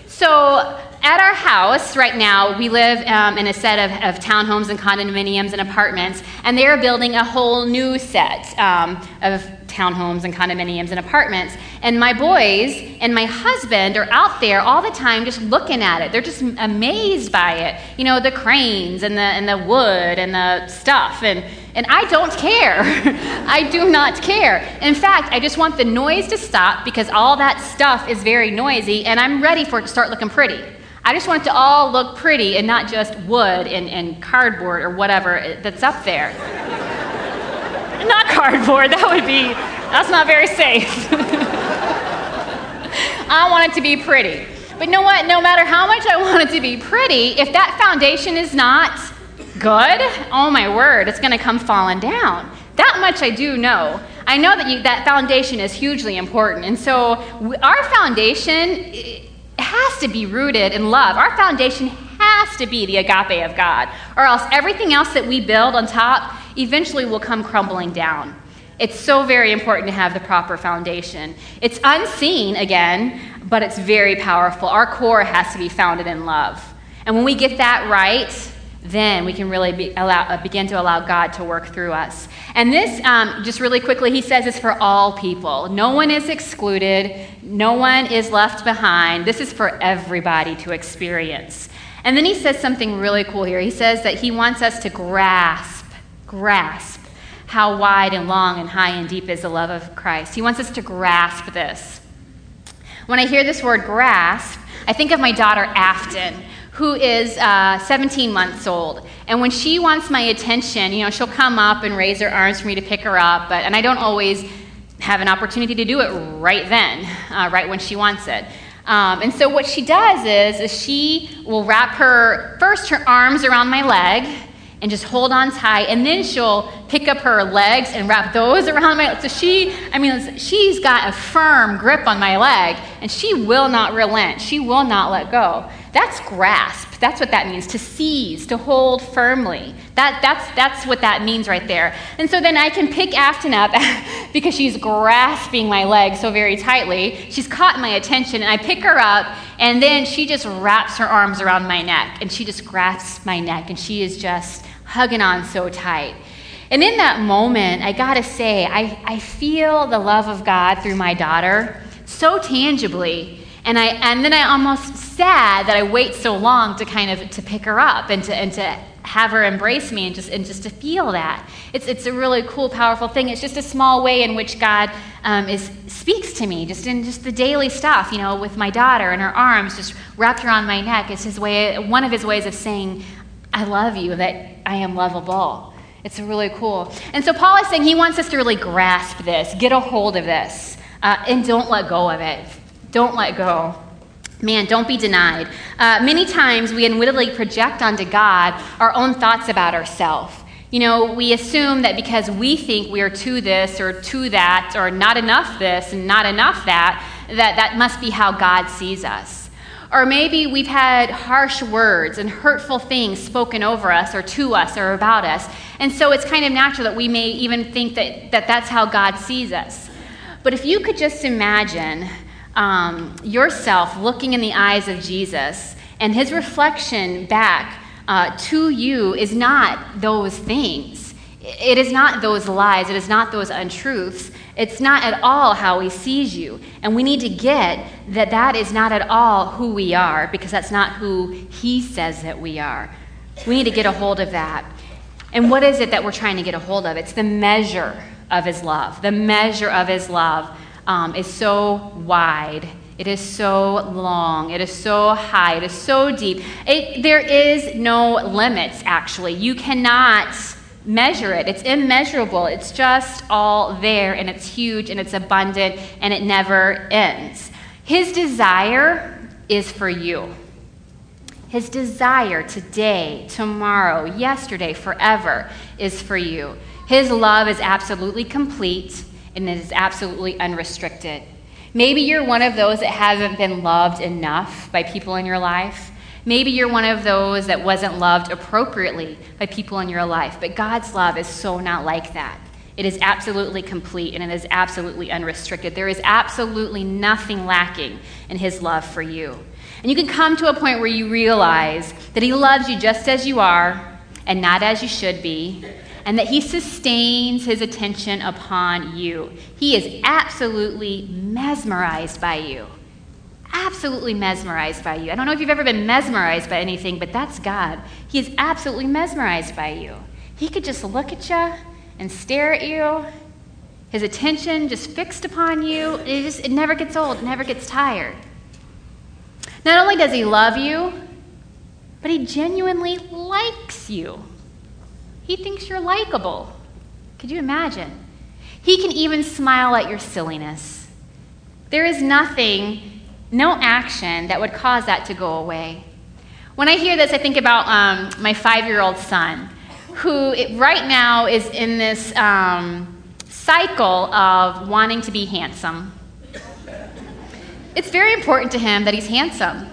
So, 0.07 0.77
at 1.01 1.19
our 1.21 1.33
house 1.33 1.95
right 1.95 2.17
now, 2.17 2.57
we 2.57 2.67
live 2.67 3.05
um, 3.07 3.37
in 3.37 3.47
a 3.47 3.53
set 3.53 3.79
of, 3.79 4.15
of, 4.15 4.21
townhomes 4.21 4.69
and 4.69 4.77
condominiums 4.77 5.53
and 5.53 5.61
apartments, 5.61 6.21
and 6.43 6.57
they 6.57 6.65
are 6.65 6.77
building 6.77 7.15
a 7.15 7.23
whole 7.23 7.65
new 7.65 7.97
set 7.97 8.57
um, 8.59 9.01
of 9.21 9.41
townhomes 9.73 10.23
and 10.23 10.33
condominiums 10.33 10.91
and 10.91 10.99
apartments. 10.99 11.55
And 11.81 11.99
my 11.99 12.13
boys 12.13 12.79
and 13.01 13.13
my 13.13 13.25
husband 13.25 13.97
are 13.97 14.07
out 14.11 14.39
there 14.39 14.61
all 14.61 14.81
the 14.81 14.91
time 14.91 15.25
just 15.25 15.41
looking 15.41 15.81
at 15.81 16.01
it. 16.01 16.11
They're 16.11 16.21
just 16.21 16.41
amazed 16.41 17.31
by 17.31 17.55
it. 17.55 17.81
You 17.97 18.05
know, 18.05 18.19
the 18.19 18.31
cranes 18.31 19.03
and 19.03 19.17
the, 19.17 19.21
and 19.21 19.49
the 19.49 19.57
wood 19.57 20.19
and 20.19 20.33
the 20.33 20.67
stuff. 20.67 21.23
And, 21.23 21.43
And 21.75 21.87
I 21.89 22.07
don't 22.09 22.31
care. 22.33 22.81
I 23.47 23.67
do 23.71 23.89
not 23.89 24.21
care. 24.21 24.57
In 24.81 24.93
fact, 24.93 25.33
I 25.33 25.39
just 25.39 25.57
want 25.57 25.75
the 25.75 25.85
noise 25.85 26.27
to 26.27 26.37
stop 26.37 26.85
because 26.85 27.09
all 27.09 27.35
that 27.37 27.59
stuff 27.59 28.07
is 28.07 28.21
very 28.21 28.51
noisy 28.51 29.05
and 29.05 29.19
I'm 29.19 29.41
ready 29.41 29.65
for 29.65 29.79
it 29.79 29.83
to 29.83 29.87
start 29.87 30.09
looking 30.11 30.29
pretty. 30.29 30.63
I 31.05 31.13
just 31.13 31.27
want 31.27 31.41
it 31.41 31.45
to 31.45 31.53
all 31.53 31.91
look 31.91 32.15
pretty 32.15 32.57
and 32.57 32.65
not 32.65 32.89
just 32.89 33.17
wood 33.21 33.67
and, 33.67 33.89
and 33.89 34.21
cardboard 34.21 34.83
or 34.83 34.91
whatever 34.91 35.57
that's 35.61 35.83
up 35.83 36.05
there. 36.05 36.31
not 38.07 38.27
cardboard, 38.27 38.91
that 38.91 39.07
would 39.09 39.25
be, 39.25 39.53
that's 39.91 40.09
not 40.09 40.27
very 40.27 40.47
safe. 40.47 41.11
I 43.29 43.49
want 43.49 43.71
it 43.71 43.75
to 43.75 43.81
be 43.81 43.97
pretty. 43.97 44.45
But 44.77 44.87
you 44.87 44.91
know 44.91 45.01
what? 45.01 45.25
No 45.25 45.41
matter 45.41 45.65
how 45.65 45.87
much 45.87 46.05
I 46.07 46.17
want 46.17 46.43
it 46.43 46.53
to 46.53 46.61
be 46.61 46.77
pretty, 46.77 47.39
if 47.39 47.53
that 47.53 47.77
foundation 47.81 48.37
is 48.37 48.53
not 48.53 48.99
good, 49.59 50.01
oh 50.31 50.49
my 50.51 50.73
word, 50.73 51.07
it's 51.07 51.19
going 51.19 51.31
to 51.31 51.37
come 51.37 51.59
falling 51.59 51.99
down. 51.99 52.49
That 52.75 52.97
much 52.99 53.21
I 53.21 53.29
do 53.29 53.57
know. 53.57 53.99
I 54.25 54.37
know 54.37 54.55
that 54.55 54.67
you, 54.67 54.81
that 54.83 55.05
foundation 55.05 55.59
is 55.59 55.73
hugely 55.73 56.17
important. 56.17 56.65
And 56.65 56.77
so 56.77 57.15
our 57.61 57.83
foundation 57.85 59.29
has 59.59 59.97
to 59.99 60.07
be 60.07 60.25
rooted 60.25 60.71
in 60.73 60.89
love. 60.89 61.17
Our 61.17 61.35
foundation 61.37 61.87
has 62.19 62.57
to 62.57 62.65
be 62.65 62.85
the 62.85 62.97
agape 62.97 63.49
of 63.49 63.55
God, 63.55 63.89
or 64.17 64.23
else 64.23 64.43
everything 64.51 64.93
else 64.93 65.13
that 65.13 65.25
we 65.25 65.39
build 65.41 65.75
on 65.75 65.87
top 65.87 66.33
eventually 66.57 67.05
will 67.05 67.19
come 67.19 67.43
crumbling 67.43 67.91
down. 67.91 68.39
It's 68.79 68.99
so 68.99 69.23
very 69.23 69.51
important 69.51 69.87
to 69.87 69.93
have 69.93 70.13
the 70.13 70.19
proper 70.19 70.57
foundation. 70.57 71.35
It's 71.61 71.79
unseen, 71.83 72.55
again, 72.55 73.19
but 73.47 73.61
it's 73.61 73.77
very 73.77 74.15
powerful. 74.15 74.67
Our 74.67 74.87
core 74.87 75.23
has 75.23 75.53
to 75.53 75.59
be 75.59 75.69
founded 75.69 76.07
in 76.07 76.25
love. 76.25 76.63
And 77.05 77.15
when 77.15 77.23
we 77.23 77.35
get 77.35 77.57
that 77.57 77.89
right, 77.89 78.51
then 78.81 79.23
we 79.23 79.33
can 79.33 79.49
really 79.49 79.71
be 79.71 79.93
allow, 79.95 80.23
uh, 80.23 80.41
begin 80.41 80.67
to 80.67 80.79
allow 80.79 81.05
God 81.05 81.33
to 81.33 81.43
work 81.43 81.67
through 81.67 81.93
us. 81.93 82.27
And 82.55 82.73
this, 82.73 83.03
um, 83.05 83.43
just 83.43 83.59
really 83.59 83.79
quickly, 83.79 84.11
he 84.11 84.21
says 84.21 84.45
is 84.45 84.59
for 84.59 84.71
all 84.81 85.17
people. 85.17 85.69
No 85.69 85.91
one 85.91 86.11
is 86.11 86.27
excluded, 86.27 87.27
no 87.41 87.73
one 87.73 88.07
is 88.07 88.31
left 88.31 88.65
behind. 88.65 89.25
This 89.25 89.39
is 89.39 89.53
for 89.53 89.81
everybody 89.81 90.55
to 90.57 90.71
experience. 90.71 91.69
And 92.03 92.17
then 92.17 92.25
he 92.25 92.35
says 92.35 92.59
something 92.59 92.97
really 92.97 93.23
cool 93.23 93.45
here. 93.45 93.61
He 93.61 93.71
says 93.71 94.03
that 94.03 94.15
he 94.15 94.31
wants 94.31 94.61
us 94.61 94.79
to 94.79 94.89
grasp, 94.89 95.82
grasp 96.33 96.99
how 97.45 97.77
wide 97.77 98.15
and 98.15 98.27
long 98.27 98.59
and 98.59 98.67
high 98.67 98.89
and 98.89 99.07
deep 99.07 99.29
is 99.29 99.41
the 99.41 99.49
love 99.49 99.69
of 99.69 99.95
Christ. 99.95 100.33
He 100.33 100.41
wants 100.41 100.59
us 100.59 100.71
to 100.71 100.81
grasp 100.81 101.53
this. 101.53 102.01
When 103.05 103.19
I 103.19 103.27
hear 103.27 103.43
this 103.43 103.61
word 103.61 103.83
grasp, 103.83 104.59
I 104.87 104.93
think 104.93 105.11
of 105.11 105.19
my 105.19 105.31
daughter 105.31 105.63
Afton 105.63 106.33
who 106.71 106.95
is 106.95 107.37
uh, 107.37 107.77
17 107.77 108.33
months 108.33 108.65
old. 108.65 109.07
And 109.27 109.39
when 109.39 109.51
she 109.51 109.77
wants 109.77 110.09
my 110.09 110.21
attention, 110.21 110.91
you 110.91 111.03
know, 111.03 111.11
she'll 111.11 111.27
come 111.27 111.59
up 111.59 111.83
and 111.83 111.95
raise 111.95 112.19
her 112.19 112.29
arms 112.29 112.61
for 112.61 112.65
me 112.67 112.73
to 112.73 112.81
pick 112.81 113.01
her 113.01 113.15
up, 113.15 113.47
but, 113.47 113.63
and 113.63 113.75
I 113.75 113.81
don't 113.81 113.99
always 113.99 114.43
have 114.99 115.21
an 115.21 115.27
opportunity 115.27 115.75
to 115.75 115.85
do 115.85 116.01
it 116.01 116.09
right 116.39 116.67
then, 116.67 117.05
uh, 117.29 117.51
right 117.53 117.69
when 117.69 117.77
she 117.77 117.95
wants 117.95 118.27
it. 118.27 118.43
Um, 118.87 119.21
and 119.21 119.31
so 119.31 119.47
what 119.47 119.67
she 119.67 119.85
does 119.85 120.25
is, 120.25 120.61
is 120.61 120.81
she 120.81 121.43
will 121.45 121.63
wrap 121.63 121.93
her, 121.95 122.57
first 122.59 122.89
her 122.89 123.07
arms 123.07 123.43
around 123.43 123.67
my 123.67 123.85
leg, 123.85 124.27
and 124.83 124.91
just 124.91 125.05
hold 125.05 125.31
on 125.31 125.49
tight. 125.49 125.85
And 125.87 126.05
then 126.05 126.23
she'll 126.23 126.69
pick 126.89 127.07
up 127.07 127.19
her 127.19 127.41
legs 127.41 127.89
and 127.93 128.09
wrap 128.09 128.33
those 128.33 128.67
around 128.67 128.97
my. 128.97 129.17
So 129.21 129.29
she, 129.29 129.73
I 129.93 129.97
mean, 129.97 130.37
she's 130.37 130.81
got 130.81 131.07
a 131.07 131.13
firm 131.13 131.77
grip 131.77 132.05
on 132.05 132.19
my 132.19 132.35
leg, 132.35 132.75
and 132.99 133.09
she 133.09 133.33
will 133.33 133.69
not 133.69 133.93
relent. 133.93 134.41
She 134.41 134.59
will 134.59 134.83
not 134.83 135.09
let 135.09 135.31
go. 135.31 135.69
That's 135.93 136.19
grasp. 136.21 136.99
That's 136.99 137.21
what 137.21 137.31
that 137.31 137.47
means 137.47 137.65
to 137.67 137.79
seize, 137.79 138.45
to 138.47 138.57
hold 138.57 139.01
firmly. 139.01 139.73
That, 139.95 140.19
that's, 140.21 140.53
that's 140.55 140.85
what 140.85 140.99
that 141.01 141.21
means 141.21 141.47
right 141.47 141.65
there. 141.67 141.95
And 142.17 142.29
so 142.29 142.41
then 142.41 142.57
I 142.57 142.69
can 142.69 142.91
pick 142.91 143.17
Afton 143.17 143.53
up 143.53 143.71
because 144.33 144.53
she's 144.53 144.75
grasping 144.75 145.69
my 145.69 145.85
leg 145.85 146.17
so 146.17 146.31
very 146.31 146.57
tightly. 146.57 147.27
She's 147.29 147.47
caught 147.47 147.79
my 147.79 147.89
attention, 147.89 148.41
and 148.41 148.51
I 148.51 148.57
pick 148.57 148.83
her 148.83 148.99
up, 148.99 149.37
and 149.59 149.81
then 149.81 150.05
she 150.05 150.25
just 150.25 150.45
wraps 150.45 150.97
her 150.97 151.05
arms 151.05 151.39
around 151.39 151.67
my 151.67 151.81
neck, 151.81 152.17
and 152.21 152.29
she 152.29 152.43
just 152.43 152.65
grasps 152.65 153.25
my 153.25 153.39
neck, 153.39 153.69
and 153.69 153.79
she 153.79 154.01
is 154.01 154.17
just 154.17 154.65
hugging 154.93 155.21
on 155.21 155.43
so 155.43 155.69
tight. 155.69 156.13
And 156.69 156.83
in 156.83 156.97
that 156.97 157.19
moment, 157.19 157.81
I 157.81 157.93
gotta 157.93 158.21
say, 158.21 158.65
I, 158.65 158.99
I 159.05 159.17
feel 159.17 159.87
the 159.87 159.97
love 159.97 160.27
of 160.27 160.45
God 160.45 160.75
through 160.83 160.95
my 160.95 161.15
daughter 161.15 161.81
so 162.05 162.37
tangibly. 162.37 163.39
And, 163.65 163.79
I, 163.79 163.87
and 164.11 164.23
then 164.23 164.33
I 164.33 164.43
almost 164.49 164.95
sad 164.95 165.65
that 165.65 165.75
I 165.75 165.81
wait 165.81 166.13
so 166.13 166.37
long 166.37 166.77
to 166.77 166.85
kind 166.85 167.09
of 167.09 167.27
to 167.31 167.41
pick 167.41 167.65
her 167.65 167.79
up 167.79 168.11
and 168.11 168.23
to, 168.25 168.35
and 168.35 168.51
to 168.53 168.61
have 169.01 169.31
her 169.31 169.43
embrace 169.43 169.91
me 169.91 170.05
and 170.05 170.15
just, 170.15 170.29
and 170.29 170.45
just 170.45 170.61
to 170.63 170.69
feel 170.69 171.11
that. 171.11 171.49
It's, 171.73 171.87
it's 171.87 172.05
a 172.05 172.13
really 172.13 172.43
cool, 172.43 172.69
powerful 172.69 173.07
thing. 173.07 173.29
It's 173.29 173.41
just 173.41 173.57
a 173.57 173.63
small 173.63 174.03
way 174.03 174.21
in 174.21 174.35
which 174.35 174.59
God 174.59 174.91
um, 175.23 175.49
is, 175.49 175.71
speaks 175.87 176.33
to 176.33 176.45
me, 176.45 176.67
just 176.67 176.85
in 176.85 177.03
just 177.03 177.23
the 177.23 177.31
daily 177.31 177.69
stuff, 177.69 178.11
you 178.11 178.19
know, 178.19 178.39
with 178.39 178.57
my 178.57 178.69
daughter 178.69 179.09
and 179.09 179.21
her 179.23 179.35
arms 179.35 179.75
just 179.75 179.95
wrapped 180.17 180.45
around 180.45 180.67
my 180.67 180.81
neck. 180.81 181.09
It's 181.09 181.23
his 181.23 181.39
way, 181.39 181.79
one 181.79 182.03
of 182.03 182.11
his 182.11 182.23
ways 182.23 182.45
of 182.45 182.53
saying, 182.53 183.03
I 183.53 183.65
love 183.65 183.95
you, 183.95 184.15
that 184.15 184.35
I 184.65 184.77
am 184.77 184.95
lovable. 184.95 185.73
It's 186.03 186.19
really 186.19 186.49
cool. 186.49 186.91
And 187.13 187.23
so 187.23 187.33
Paul 187.33 187.57
is 187.61 187.67
saying 187.67 187.83
he 187.83 187.95
wants 187.95 188.19
us 188.19 188.29
to 188.29 188.37
really 188.37 188.55
grasp 188.55 189.19
this, 189.19 189.53
get 189.59 189.71
a 189.71 189.79
hold 189.79 190.17
of 190.17 190.25
this, 190.25 190.77
uh, 191.01 191.23
and 191.27 191.45
don't 191.45 191.69
let 191.69 191.87
go 191.87 192.09
of 192.09 192.19
it. 192.19 192.45
Don't 192.91 193.15
let 193.15 193.37
go. 193.37 193.75
Man, 194.41 194.65
don't 194.65 194.87
be 194.87 194.97
denied. 194.97 195.47
Uh, 195.79 196.01
many 196.03 196.25
times 196.25 196.73
we 196.73 196.85
unwittingly 196.85 197.29
project 197.29 197.81
onto 197.81 198.03
God 198.03 198.61
our 198.79 198.93
own 198.93 199.13
thoughts 199.13 199.47
about 199.47 199.73
ourselves. 199.73 200.35
You 200.69 200.79
know, 200.79 201.13
we 201.13 201.33
assume 201.33 201.83
that 201.83 201.95
because 201.95 202.29
we 202.31 202.57
think 202.57 202.91
we 202.91 203.01
are 203.01 203.09
to 203.09 203.39
this 203.39 203.79
or 203.79 204.01
to 204.01 204.29
that 204.31 204.73
or 204.75 204.89
not 204.89 205.17
enough 205.17 205.59
this 205.59 205.93
and 205.93 206.07
not 206.07 206.25
enough 206.25 206.65
that, 206.65 207.07
that 207.27 207.55
that 207.55 207.77
must 207.77 208.01
be 208.01 208.09
how 208.09 208.31
God 208.31 208.67
sees 208.67 209.05
us. 209.05 209.42
Or 209.93 210.07
maybe 210.07 210.47
we've 210.47 210.67
had 210.67 211.11
harsh 211.11 211.61
words 211.61 212.17
and 212.17 212.27
hurtful 212.27 212.79
things 212.79 213.19
spoken 213.19 213.61
over 213.61 213.91
us 213.91 214.15
or 214.15 214.23
to 214.23 214.55
us 214.55 214.75
or 214.75 214.93
about 214.93 215.23
us. 215.23 215.47
And 215.79 215.91
so 215.91 216.11
it's 216.11 216.25
kind 216.25 216.43
of 216.43 216.51
natural 216.51 216.85
that 216.85 216.95
we 216.95 217.07
may 217.07 217.27
even 217.29 217.71
think 217.71 217.93
that, 217.95 218.31
that 218.31 218.47
that's 218.47 218.69
how 218.69 218.87
God 218.87 219.17
sees 219.17 219.53
us. 219.53 219.91
But 220.41 220.53
if 220.53 220.65
you 220.65 220.79
could 220.79 220.97
just 220.97 221.23
imagine 221.23 222.09
um, 222.55 223.15
yourself 223.23 223.97
looking 223.97 224.33
in 224.33 224.41
the 224.41 224.53
eyes 224.53 224.87
of 224.87 224.99
Jesus 224.99 225.75
and 225.99 226.13
his 226.13 226.31
reflection 226.31 227.25
back 227.27 227.81
uh, 228.07 228.35
to 228.37 228.69
you 228.69 229.13
is 229.13 229.33
not 229.33 230.01
those 230.01 230.37
things. 230.37 231.13
It 231.41 231.77
is 231.77 231.91
not 231.91 232.21
those 232.21 232.47
lies. 232.47 232.89
It 232.89 232.95
is 232.95 233.07
not 233.07 233.31
those 233.31 233.49
untruths. 233.49 234.31
It's 234.55 234.79
not 234.79 235.03
at 235.03 235.21
all 235.23 235.55
how 235.55 235.79
he 235.79 235.89
sees 235.89 236.37
you. 236.37 236.59
And 236.81 236.95
we 236.95 237.03
need 237.03 237.21
to 237.21 237.29
get 237.29 237.87
that 238.09 238.29
that 238.31 238.55
is 238.55 238.71
not 238.71 238.91
at 238.91 239.09
all 239.09 239.51
who 239.51 239.73
we 239.73 239.93
are 239.93 240.27
because 240.27 240.51
that's 240.51 240.71
not 240.71 240.93
who 240.93 241.31
he 241.49 241.81
says 241.81 242.21
that 242.21 242.39
we 242.39 242.59
are. 242.59 242.89
We 243.47 243.55
need 243.55 243.63
to 243.63 243.71
get 243.71 243.85
a 243.85 243.91
hold 243.91 244.19
of 244.19 244.31
that. 244.31 244.65
And 245.31 245.49
what 245.49 245.63
is 245.63 245.79
it 245.79 245.89
that 245.91 246.03
we're 246.03 246.11
trying 246.11 246.37
to 246.37 246.43
get 246.43 246.53
a 246.53 246.59
hold 246.59 246.85
of? 246.85 246.97
It's 246.97 247.13
the 247.13 247.23
measure 247.23 247.99
of 248.29 248.45
his 248.45 248.63
love. 248.63 249.01
The 249.01 249.11
measure 249.11 249.69
of 249.69 249.87
his 249.87 250.09
love 250.09 250.55
um, 250.85 251.15
is 251.15 251.25
so 251.25 251.91
wide. 252.05 252.67
It 252.99 253.07
is 253.07 253.19
so 253.19 253.89
long. 253.91 254.51
It 254.51 254.61
is 254.61 254.71
so 254.71 255.15
high. 255.15 255.55
It 255.55 255.63
is 255.63 255.71
so 255.71 256.15
deep. 256.15 256.43
It, 256.67 257.01
there 257.01 257.19
is 257.19 257.73
no 257.73 258.15
limits, 258.15 258.83
actually. 258.85 259.33
You 259.33 259.55
cannot 259.55 260.35
measure 260.85 261.33
it. 261.33 261.47
It's 261.47 261.61
immeasurable. 261.63 262.45
It's 262.45 262.71
just 262.71 263.23
all 263.29 263.79
there, 263.79 264.13
and 264.13 264.29
it's 264.29 264.47
huge, 264.47 264.89
and 264.89 264.99
it's 264.99 265.13
abundant, 265.13 265.79
and 266.01 266.13
it 266.13 266.23
never 266.23 266.87
ends. 266.91 267.51
His 267.83 268.11
desire 268.11 269.29
is 269.49 269.71
for 269.71 269.89
you. 269.89 270.33
His 271.49 271.69
desire 271.69 272.41
today, 272.41 273.27
tomorrow, 273.29 274.05
yesterday, 274.05 274.73
forever 274.73 275.49
is 275.77 276.01
for 276.01 276.17
you. 276.17 276.57
His 276.87 277.11
love 277.11 277.47
is 277.47 277.59
absolutely 277.59 278.23
complete 278.23 279.05
and 279.35 279.47
it 279.47 279.59
is 279.59 279.71
absolutely 279.71 280.39
unrestricted. 280.39 281.23
Maybe 281.73 282.01
you're 282.01 282.23
one 282.25 282.41
of 282.41 282.55
those 282.55 282.79
that 282.79 282.89
hasn't 282.89 283.37
been 283.37 283.63
loved 283.63 284.01
enough 284.01 284.71
by 284.71 284.83
people 284.83 285.15
in 285.15 285.25
your 285.25 285.39
life. 285.39 285.91
Maybe 286.25 286.51
you're 286.51 286.71
one 286.71 286.85
of 286.85 287.03
those 287.03 287.47
that 287.47 287.63
wasn't 287.63 287.99
loved 287.99 288.31
appropriately 288.31 289.17
by 289.39 289.45
people 289.45 289.79
in 289.79 289.89
your 289.89 290.05
life, 290.05 290.37
but 290.39 290.55
God's 290.55 290.93
love 290.93 291.17
is 291.17 291.27
so 291.27 291.59
not 291.59 291.83
like 291.83 292.13
that. 292.13 292.39
It 292.77 292.85
is 292.85 292.97
absolutely 293.01 293.61
complete 293.61 294.15
and 294.15 294.23
it 294.23 294.33
is 294.33 294.47
absolutely 294.49 295.11
unrestricted. 295.11 295.75
There 295.75 295.89
is 295.89 295.99
absolutely 296.03 296.83
nothing 296.83 297.45
lacking 297.45 297.99
in 298.29 298.37
His 298.37 298.61
love 298.61 298.85
for 298.85 299.01
you. 299.01 299.37
And 299.81 299.91
you 299.91 299.95
can 299.95 300.07
come 300.07 300.37
to 300.37 300.49
a 300.49 300.53
point 300.53 300.79
where 300.79 300.87
you 300.87 301.09
realize 301.09 301.93
that 302.13 302.23
He 302.23 302.33
loves 302.33 302.69
you 302.69 302.79
just 302.79 303.07
as 303.09 303.27
you 303.27 303.39
are 303.41 303.99
and 304.25 304.41
not 304.41 304.63
as 304.63 304.81
you 304.81 304.87
should 304.87 305.21
be, 305.21 305.65
and 306.05 306.17
that 306.17 306.27
He 306.27 306.39
sustains 306.39 307.45
His 307.45 307.61
attention 307.61 308.21
upon 308.21 308.95
you. 308.95 309.33
He 309.57 309.75
is 309.75 310.01
absolutely 310.05 311.07
mesmerized 311.11 312.21
by 312.21 312.35
you 312.35 312.65
absolutely 313.53 314.13
mesmerized 314.13 314.83
by 314.83 314.95
you. 314.95 315.11
I 315.11 315.15
don't 315.15 315.25
know 315.25 315.31
if 315.31 315.39
you've 315.39 315.49
ever 315.49 315.63
been 315.63 315.85
mesmerized 315.85 316.49
by 316.49 316.59
anything, 316.59 316.99
but 316.99 317.13
that's 317.13 317.39
God. 317.39 317.79
He 318.09 318.19
is 318.19 318.33
absolutely 318.37 318.87
mesmerized 318.87 319.55
by 319.55 319.69
you. 319.69 319.95
He 320.35 320.49
could 320.49 320.63
just 320.63 320.83
look 320.83 321.13
at 321.13 321.29
you 321.29 321.53
and 321.99 322.11
stare 322.11 322.53
at 322.53 322.67
you. 322.67 323.05
His 323.89 324.03
attention 324.03 324.67
just 324.67 324.89
fixed 324.89 325.23
upon 325.23 325.61
you. 325.61 325.95
It 325.97 326.23
just 326.23 326.39
it 326.39 326.51
never 326.51 326.73
gets 326.73 326.95
old, 326.95 327.17
it 327.17 327.23
never 327.23 327.43
gets 327.43 327.67
tired. 327.67 328.15
Not 329.63 329.79
only 329.79 329.95
does 329.95 330.11
he 330.11 330.25
love 330.25 330.57
you, 330.57 330.91
but 332.01 332.11
he 332.11 332.25
genuinely 332.25 332.97
likes 332.97 333.89
you. 333.89 334.23
He 335.23 335.37
thinks 335.37 335.69
you're 335.69 335.79
likable. 335.79 336.51
Could 337.17 337.31
you 337.31 337.39
imagine? 337.39 337.91
He 338.61 338.81
can 338.81 338.91
even 338.91 339.23
smile 339.23 339.75
at 339.75 339.89
your 339.89 339.99
silliness. 339.99 340.87
There 341.69 341.85
is 341.85 342.01
nothing, 342.01 342.92
no 343.33 343.57
action 343.59 344.27
that 344.27 344.39
would 344.39 344.53
cause 344.53 344.85
that 344.85 345.05
to 345.05 345.13
go 345.13 345.33
away. 345.39 345.83
When 346.55 346.69
I 346.69 346.77
hear 346.77 346.95
this, 346.95 347.11
I 347.11 347.17
think 347.17 347.35
about 347.35 347.67
um, 347.67 348.21
my 348.21 348.33
five 348.33 348.65
year 348.65 348.79
old 348.79 348.95
son, 348.95 349.49
who 349.95 350.33
right 350.55 350.87
now 350.87 351.25
is 351.25 351.49
in 351.49 351.79
this 351.79 352.15
um, 352.15 353.03
cycle 353.27 354.13
of 354.13 354.69
wanting 354.69 355.01
to 355.01 355.11
be 355.11 355.25
handsome. 355.25 355.91
It's 357.75 357.89
very 357.89 358.13
important 358.13 358.51
to 358.51 358.59
him 358.59 358.83
that 358.85 358.93
he's 358.93 359.07
handsome. 359.07 359.67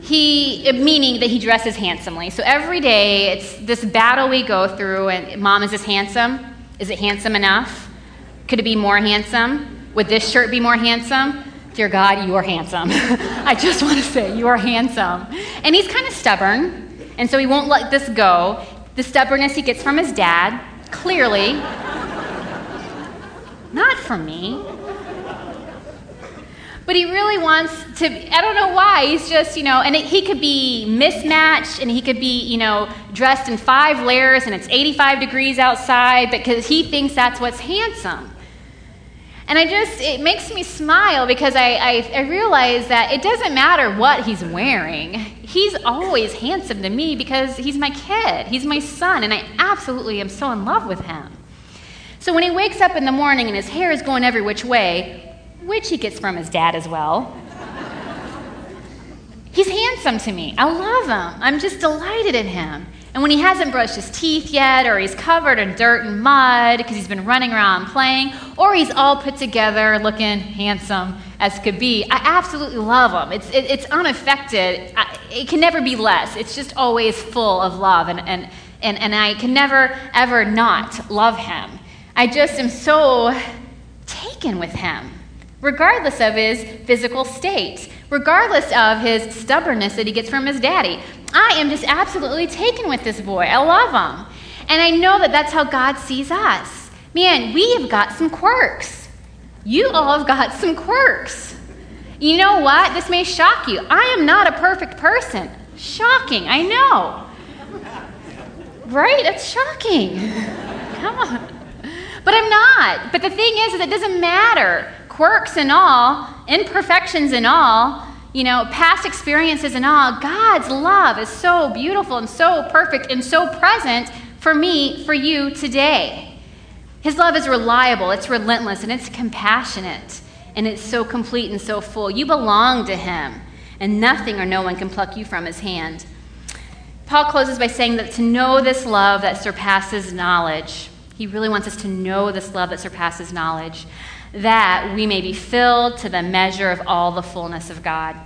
He, 0.00 0.70
meaning 0.72 1.20
that 1.20 1.28
he 1.28 1.38
dresses 1.38 1.76
handsomely. 1.76 2.30
So 2.30 2.42
every 2.44 2.80
day 2.80 3.32
it's 3.32 3.56
this 3.58 3.84
battle 3.84 4.28
we 4.28 4.42
go 4.42 4.74
through, 4.74 5.10
and 5.10 5.40
mom, 5.40 5.62
is 5.62 5.70
this 5.70 5.84
handsome? 5.84 6.44
Is 6.78 6.88
it 6.88 6.98
handsome 6.98 7.36
enough? 7.36 7.90
Could 8.48 8.58
it 8.58 8.64
be 8.64 8.74
more 8.74 8.96
handsome? 8.96 9.90
Would 9.94 10.08
this 10.08 10.28
shirt 10.28 10.50
be 10.50 10.60
more 10.60 10.76
handsome? 10.76 11.51
Dear 11.74 11.88
God, 11.88 12.26
you 12.26 12.34
are 12.34 12.42
handsome. 12.42 12.88
I 12.92 13.54
just 13.54 13.82
want 13.82 13.96
to 13.96 14.04
say, 14.04 14.36
you 14.36 14.46
are 14.46 14.58
handsome. 14.58 15.26
And 15.64 15.74
he's 15.74 15.88
kind 15.88 16.06
of 16.06 16.12
stubborn, 16.12 17.12
and 17.16 17.30
so 17.30 17.38
he 17.38 17.46
won't 17.46 17.68
let 17.68 17.90
this 17.90 18.10
go. 18.10 18.64
The 18.94 19.02
stubbornness 19.02 19.54
he 19.54 19.62
gets 19.62 19.82
from 19.82 19.96
his 19.96 20.12
dad, 20.12 20.62
clearly, 20.90 21.54
not 23.72 23.96
from 23.96 24.26
me. 24.26 24.62
But 26.84 26.96
he 26.96 27.04
really 27.04 27.38
wants 27.38 27.72
to, 28.00 28.06
I 28.06 28.40
don't 28.40 28.54
know 28.54 28.74
why. 28.74 29.06
He's 29.06 29.30
just, 29.30 29.56
you 29.56 29.62
know, 29.62 29.80
and 29.80 29.94
it, 29.94 30.04
he 30.04 30.26
could 30.26 30.40
be 30.40 30.84
mismatched 30.84 31.80
and 31.80 31.90
he 31.90 32.02
could 32.02 32.18
be, 32.18 32.40
you 32.40 32.58
know, 32.58 32.92
dressed 33.12 33.48
in 33.48 33.56
five 33.56 34.04
layers 34.04 34.44
and 34.44 34.54
it's 34.54 34.68
85 34.68 35.20
degrees 35.20 35.58
outside 35.58 36.30
because 36.30 36.66
he 36.66 36.82
thinks 36.82 37.14
that's 37.14 37.40
what's 37.40 37.60
handsome. 37.60 38.31
And 39.52 39.58
I 39.58 39.66
just, 39.66 40.00
it 40.00 40.22
makes 40.22 40.50
me 40.50 40.62
smile 40.62 41.26
because 41.26 41.54
I, 41.54 41.74
I, 41.74 42.10
I, 42.14 42.20
realize 42.22 42.88
that 42.88 43.12
it 43.12 43.20
doesn't 43.20 43.52
matter 43.52 43.94
what 43.98 44.24
he's 44.24 44.42
wearing. 44.42 45.12
He's 45.12 45.74
always 45.84 46.32
handsome 46.32 46.80
to 46.80 46.88
me 46.88 47.16
because 47.16 47.58
he's 47.58 47.76
my 47.76 47.90
kid, 47.90 48.46
he's 48.46 48.64
my 48.64 48.78
son, 48.78 49.24
and 49.24 49.34
I 49.34 49.44
absolutely 49.58 50.22
am 50.22 50.30
so 50.30 50.52
in 50.52 50.64
love 50.64 50.86
with 50.86 51.00
him. 51.00 51.36
So 52.18 52.32
when 52.32 52.44
he 52.44 52.50
wakes 52.50 52.80
up 52.80 52.96
in 52.96 53.04
the 53.04 53.12
morning 53.12 53.46
and 53.46 53.54
his 53.54 53.68
hair 53.68 53.90
is 53.90 54.00
going 54.00 54.24
every 54.24 54.40
which 54.40 54.64
way, 54.64 55.36
which 55.60 55.90
he 55.90 55.98
gets 55.98 56.18
from 56.18 56.34
his 56.34 56.48
dad 56.48 56.74
as 56.74 56.88
well. 56.88 57.36
He's 59.52 59.68
handsome 59.68 60.16
to 60.20 60.32
me. 60.32 60.54
I 60.56 60.64
love 60.64 61.04
him. 61.04 61.42
I'm 61.42 61.58
just 61.58 61.78
delighted 61.78 62.34
in 62.34 62.46
him. 62.46 62.86
And 63.14 63.22
when 63.22 63.30
he 63.30 63.40
hasn't 63.40 63.72
brushed 63.72 63.96
his 63.96 64.10
teeth 64.10 64.50
yet, 64.50 64.86
or 64.86 64.98
he's 64.98 65.14
covered 65.14 65.58
in 65.58 65.74
dirt 65.74 66.06
and 66.06 66.22
mud 66.22 66.78
because 66.78 66.96
he's 66.96 67.08
been 67.08 67.26
running 67.26 67.52
around 67.52 67.86
playing, 67.86 68.32
or 68.56 68.74
he's 68.74 68.90
all 68.90 69.16
put 69.16 69.36
together 69.36 69.98
looking 69.98 70.38
handsome 70.38 71.18
as 71.38 71.58
could 71.58 71.78
be, 71.78 72.04
I 72.04 72.20
absolutely 72.22 72.78
love 72.78 73.12
him. 73.12 73.32
It's, 73.32 73.50
it, 73.50 73.64
it's 73.66 73.84
unaffected. 73.86 74.94
I, 74.96 75.18
it 75.30 75.48
can 75.48 75.60
never 75.60 75.82
be 75.82 75.94
less. 75.94 76.36
It's 76.36 76.54
just 76.54 76.74
always 76.74 77.20
full 77.20 77.60
of 77.60 77.78
love, 77.78 78.08
and, 78.08 78.20
and, 78.20 78.48
and, 78.80 78.98
and 78.98 79.14
I 79.14 79.34
can 79.34 79.52
never, 79.52 79.94
ever 80.14 80.46
not 80.46 81.10
love 81.10 81.36
him. 81.36 81.70
I 82.16 82.26
just 82.26 82.58
am 82.58 82.70
so 82.70 83.38
taken 84.06 84.58
with 84.58 84.72
him 84.72 85.10
regardless 85.62 86.20
of 86.20 86.34
his 86.34 86.62
physical 86.84 87.24
state, 87.24 87.88
regardless 88.10 88.70
of 88.76 88.98
his 88.98 89.34
stubbornness 89.34 89.94
that 89.94 90.06
he 90.06 90.12
gets 90.12 90.28
from 90.28 90.44
his 90.44 90.60
daddy. 90.60 91.00
I 91.32 91.54
am 91.56 91.70
just 91.70 91.84
absolutely 91.84 92.48
taken 92.48 92.88
with 92.88 93.02
this 93.04 93.20
boy. 93.20 93.44
I 93.44 93.56
love 93.56 93.90
him. 93.90 94.26
And 94.68 94.82
I 94.82 94.90
know 94.90 95.18
that 95.18 95.32
that's 95.32 95.52
how 95.52 95.64
God 95.64 95.96
sees 95.96 96.30
us. 96.30 96.90
Man, 97.14 97.54
we 97.54 97.74
have 97.76 97.88
got 97.88 98.12
some 98.12 98.28
quirks. 98.28 99.08
You 99.64 99.88
all 99.90 100.18
have 100.18 100.26
got 100.26 100.52
some 100.52 100.74
quirks. 100.74 101.56
You 102.18 102.36
know 102.36 102.60
what? 102.60 102.92
This 102.94 103.08
may 103.08 103.22
shock 103.24 103.68
you. 103.68 103.80
I 103.88 104.16
am 104.18 104.26
not 104.26 104.48
a 104.48 104.52
perfect 104.58 104.96
person. 104.96 105.50
Shocking, 105.76 106.48
I 106.48 106.62
know. 106.62 107.26
Right? 108.86 109.24
It's 109.24 109.48
shocking. 109.48 110.18
Come 111.00 111.18
on. 111.18 111.62
But 112.24 112.34
I'm 112.34 112.50
not. 112.50 113.12
But 113.12 113.22
the 113.22 113.30
thing 113.30 113.52
is, 113.56 113.74
is 113.74 113.80
it 113.80 113.90
doesn't 113.90 114.20
matter 114.20 114.92
quirks 115.12 115.58
and 115.58 115.70
all, 115.70 116.26
imperfections 116.48 117.32
and 117.32 117.46
all, 117.46 118.06
you 118.32 118.44
know, 118.44 118.66
past 118.70 119.04
experiences 119.04 119.74
and 119.74 119.84
all, 119.84 120.18
God's 120.20 120.68
love 120.70 121.18
is 121.18 121.28
so 121.28 121.70
beautiful 121.74 122.16
and 122.16 122.28
so 122.28 122.66
perfect 122.70 123.12
and 123.12 123.22
so 123.22 123.46
present 123.58 124.10
for 124.38 124.54
me, 124.54 125.04
for 125.04 125.12
you 125.12 125.50
today. 125.50 126.38
His 127.02 127.18
love 127.18 127.36
is 127.36 127.46
reliable, 127.46 128.10
it's 128.10 128.30
relentless, 128.30 128.82
and 128.82 128.90
it's 128.90 129.10
compassionate, 129.10 130.22
and 130.56 130.66
it's 130.66 130.80
so 130.80 131.04
complete 131.04 131.50
and 131.50 131.60
so 131.60 131.82
full. 131.82 132.10
You 132.10 132.24
belong 132.24 132.86
to 132.86 132.96
Him, 132.96 133.34
and 133.80 134.00
nothing 134.00 134.40
or 134.40 134.46
no 134.46 134.62
one 134.62 134.76
can 134.76 134.88
pluck 134.88 135.14
you 135.16 135.26
from 135.26 135.44
His 135.44 135.60
hand. 135.60 136.06
Paul 137.04 137.26
closes 137.26 137.58
by 137.58 137.66
saying 137.66 137.96
that 137.96 138.12
to 138.12 138.22
know 138.22 138.62
this 138.62 138.86
love 138.86 139.20
that 139.22 139.42
surpasses 139.42 140.12
knowledge, 140.12 140.88
he 141.18 141.26
really 141.26 141.50
wants 141.50 141.66
us 141.66 141.76
to 141.76 141.88
know 141.88 142.32
this 142.32 142.54
love 142.54 142.70
that 142.70 142.80
surpasses 142.80 143.32
knowledge 143.32 143.86
that 144.32 144.92
we 144.94 145.06
may 145.06 145.20
be 145.20 145.32
filled 145.32 145.98
to 145.98 146.08
the 146.08 146.22
measure 146.22 146.70
of 146.70 146.80
all 146.86 147.12
the 147.12 147.22
fullness 147.22 147.70
of 147.70 147.82
God. 147.82 148.16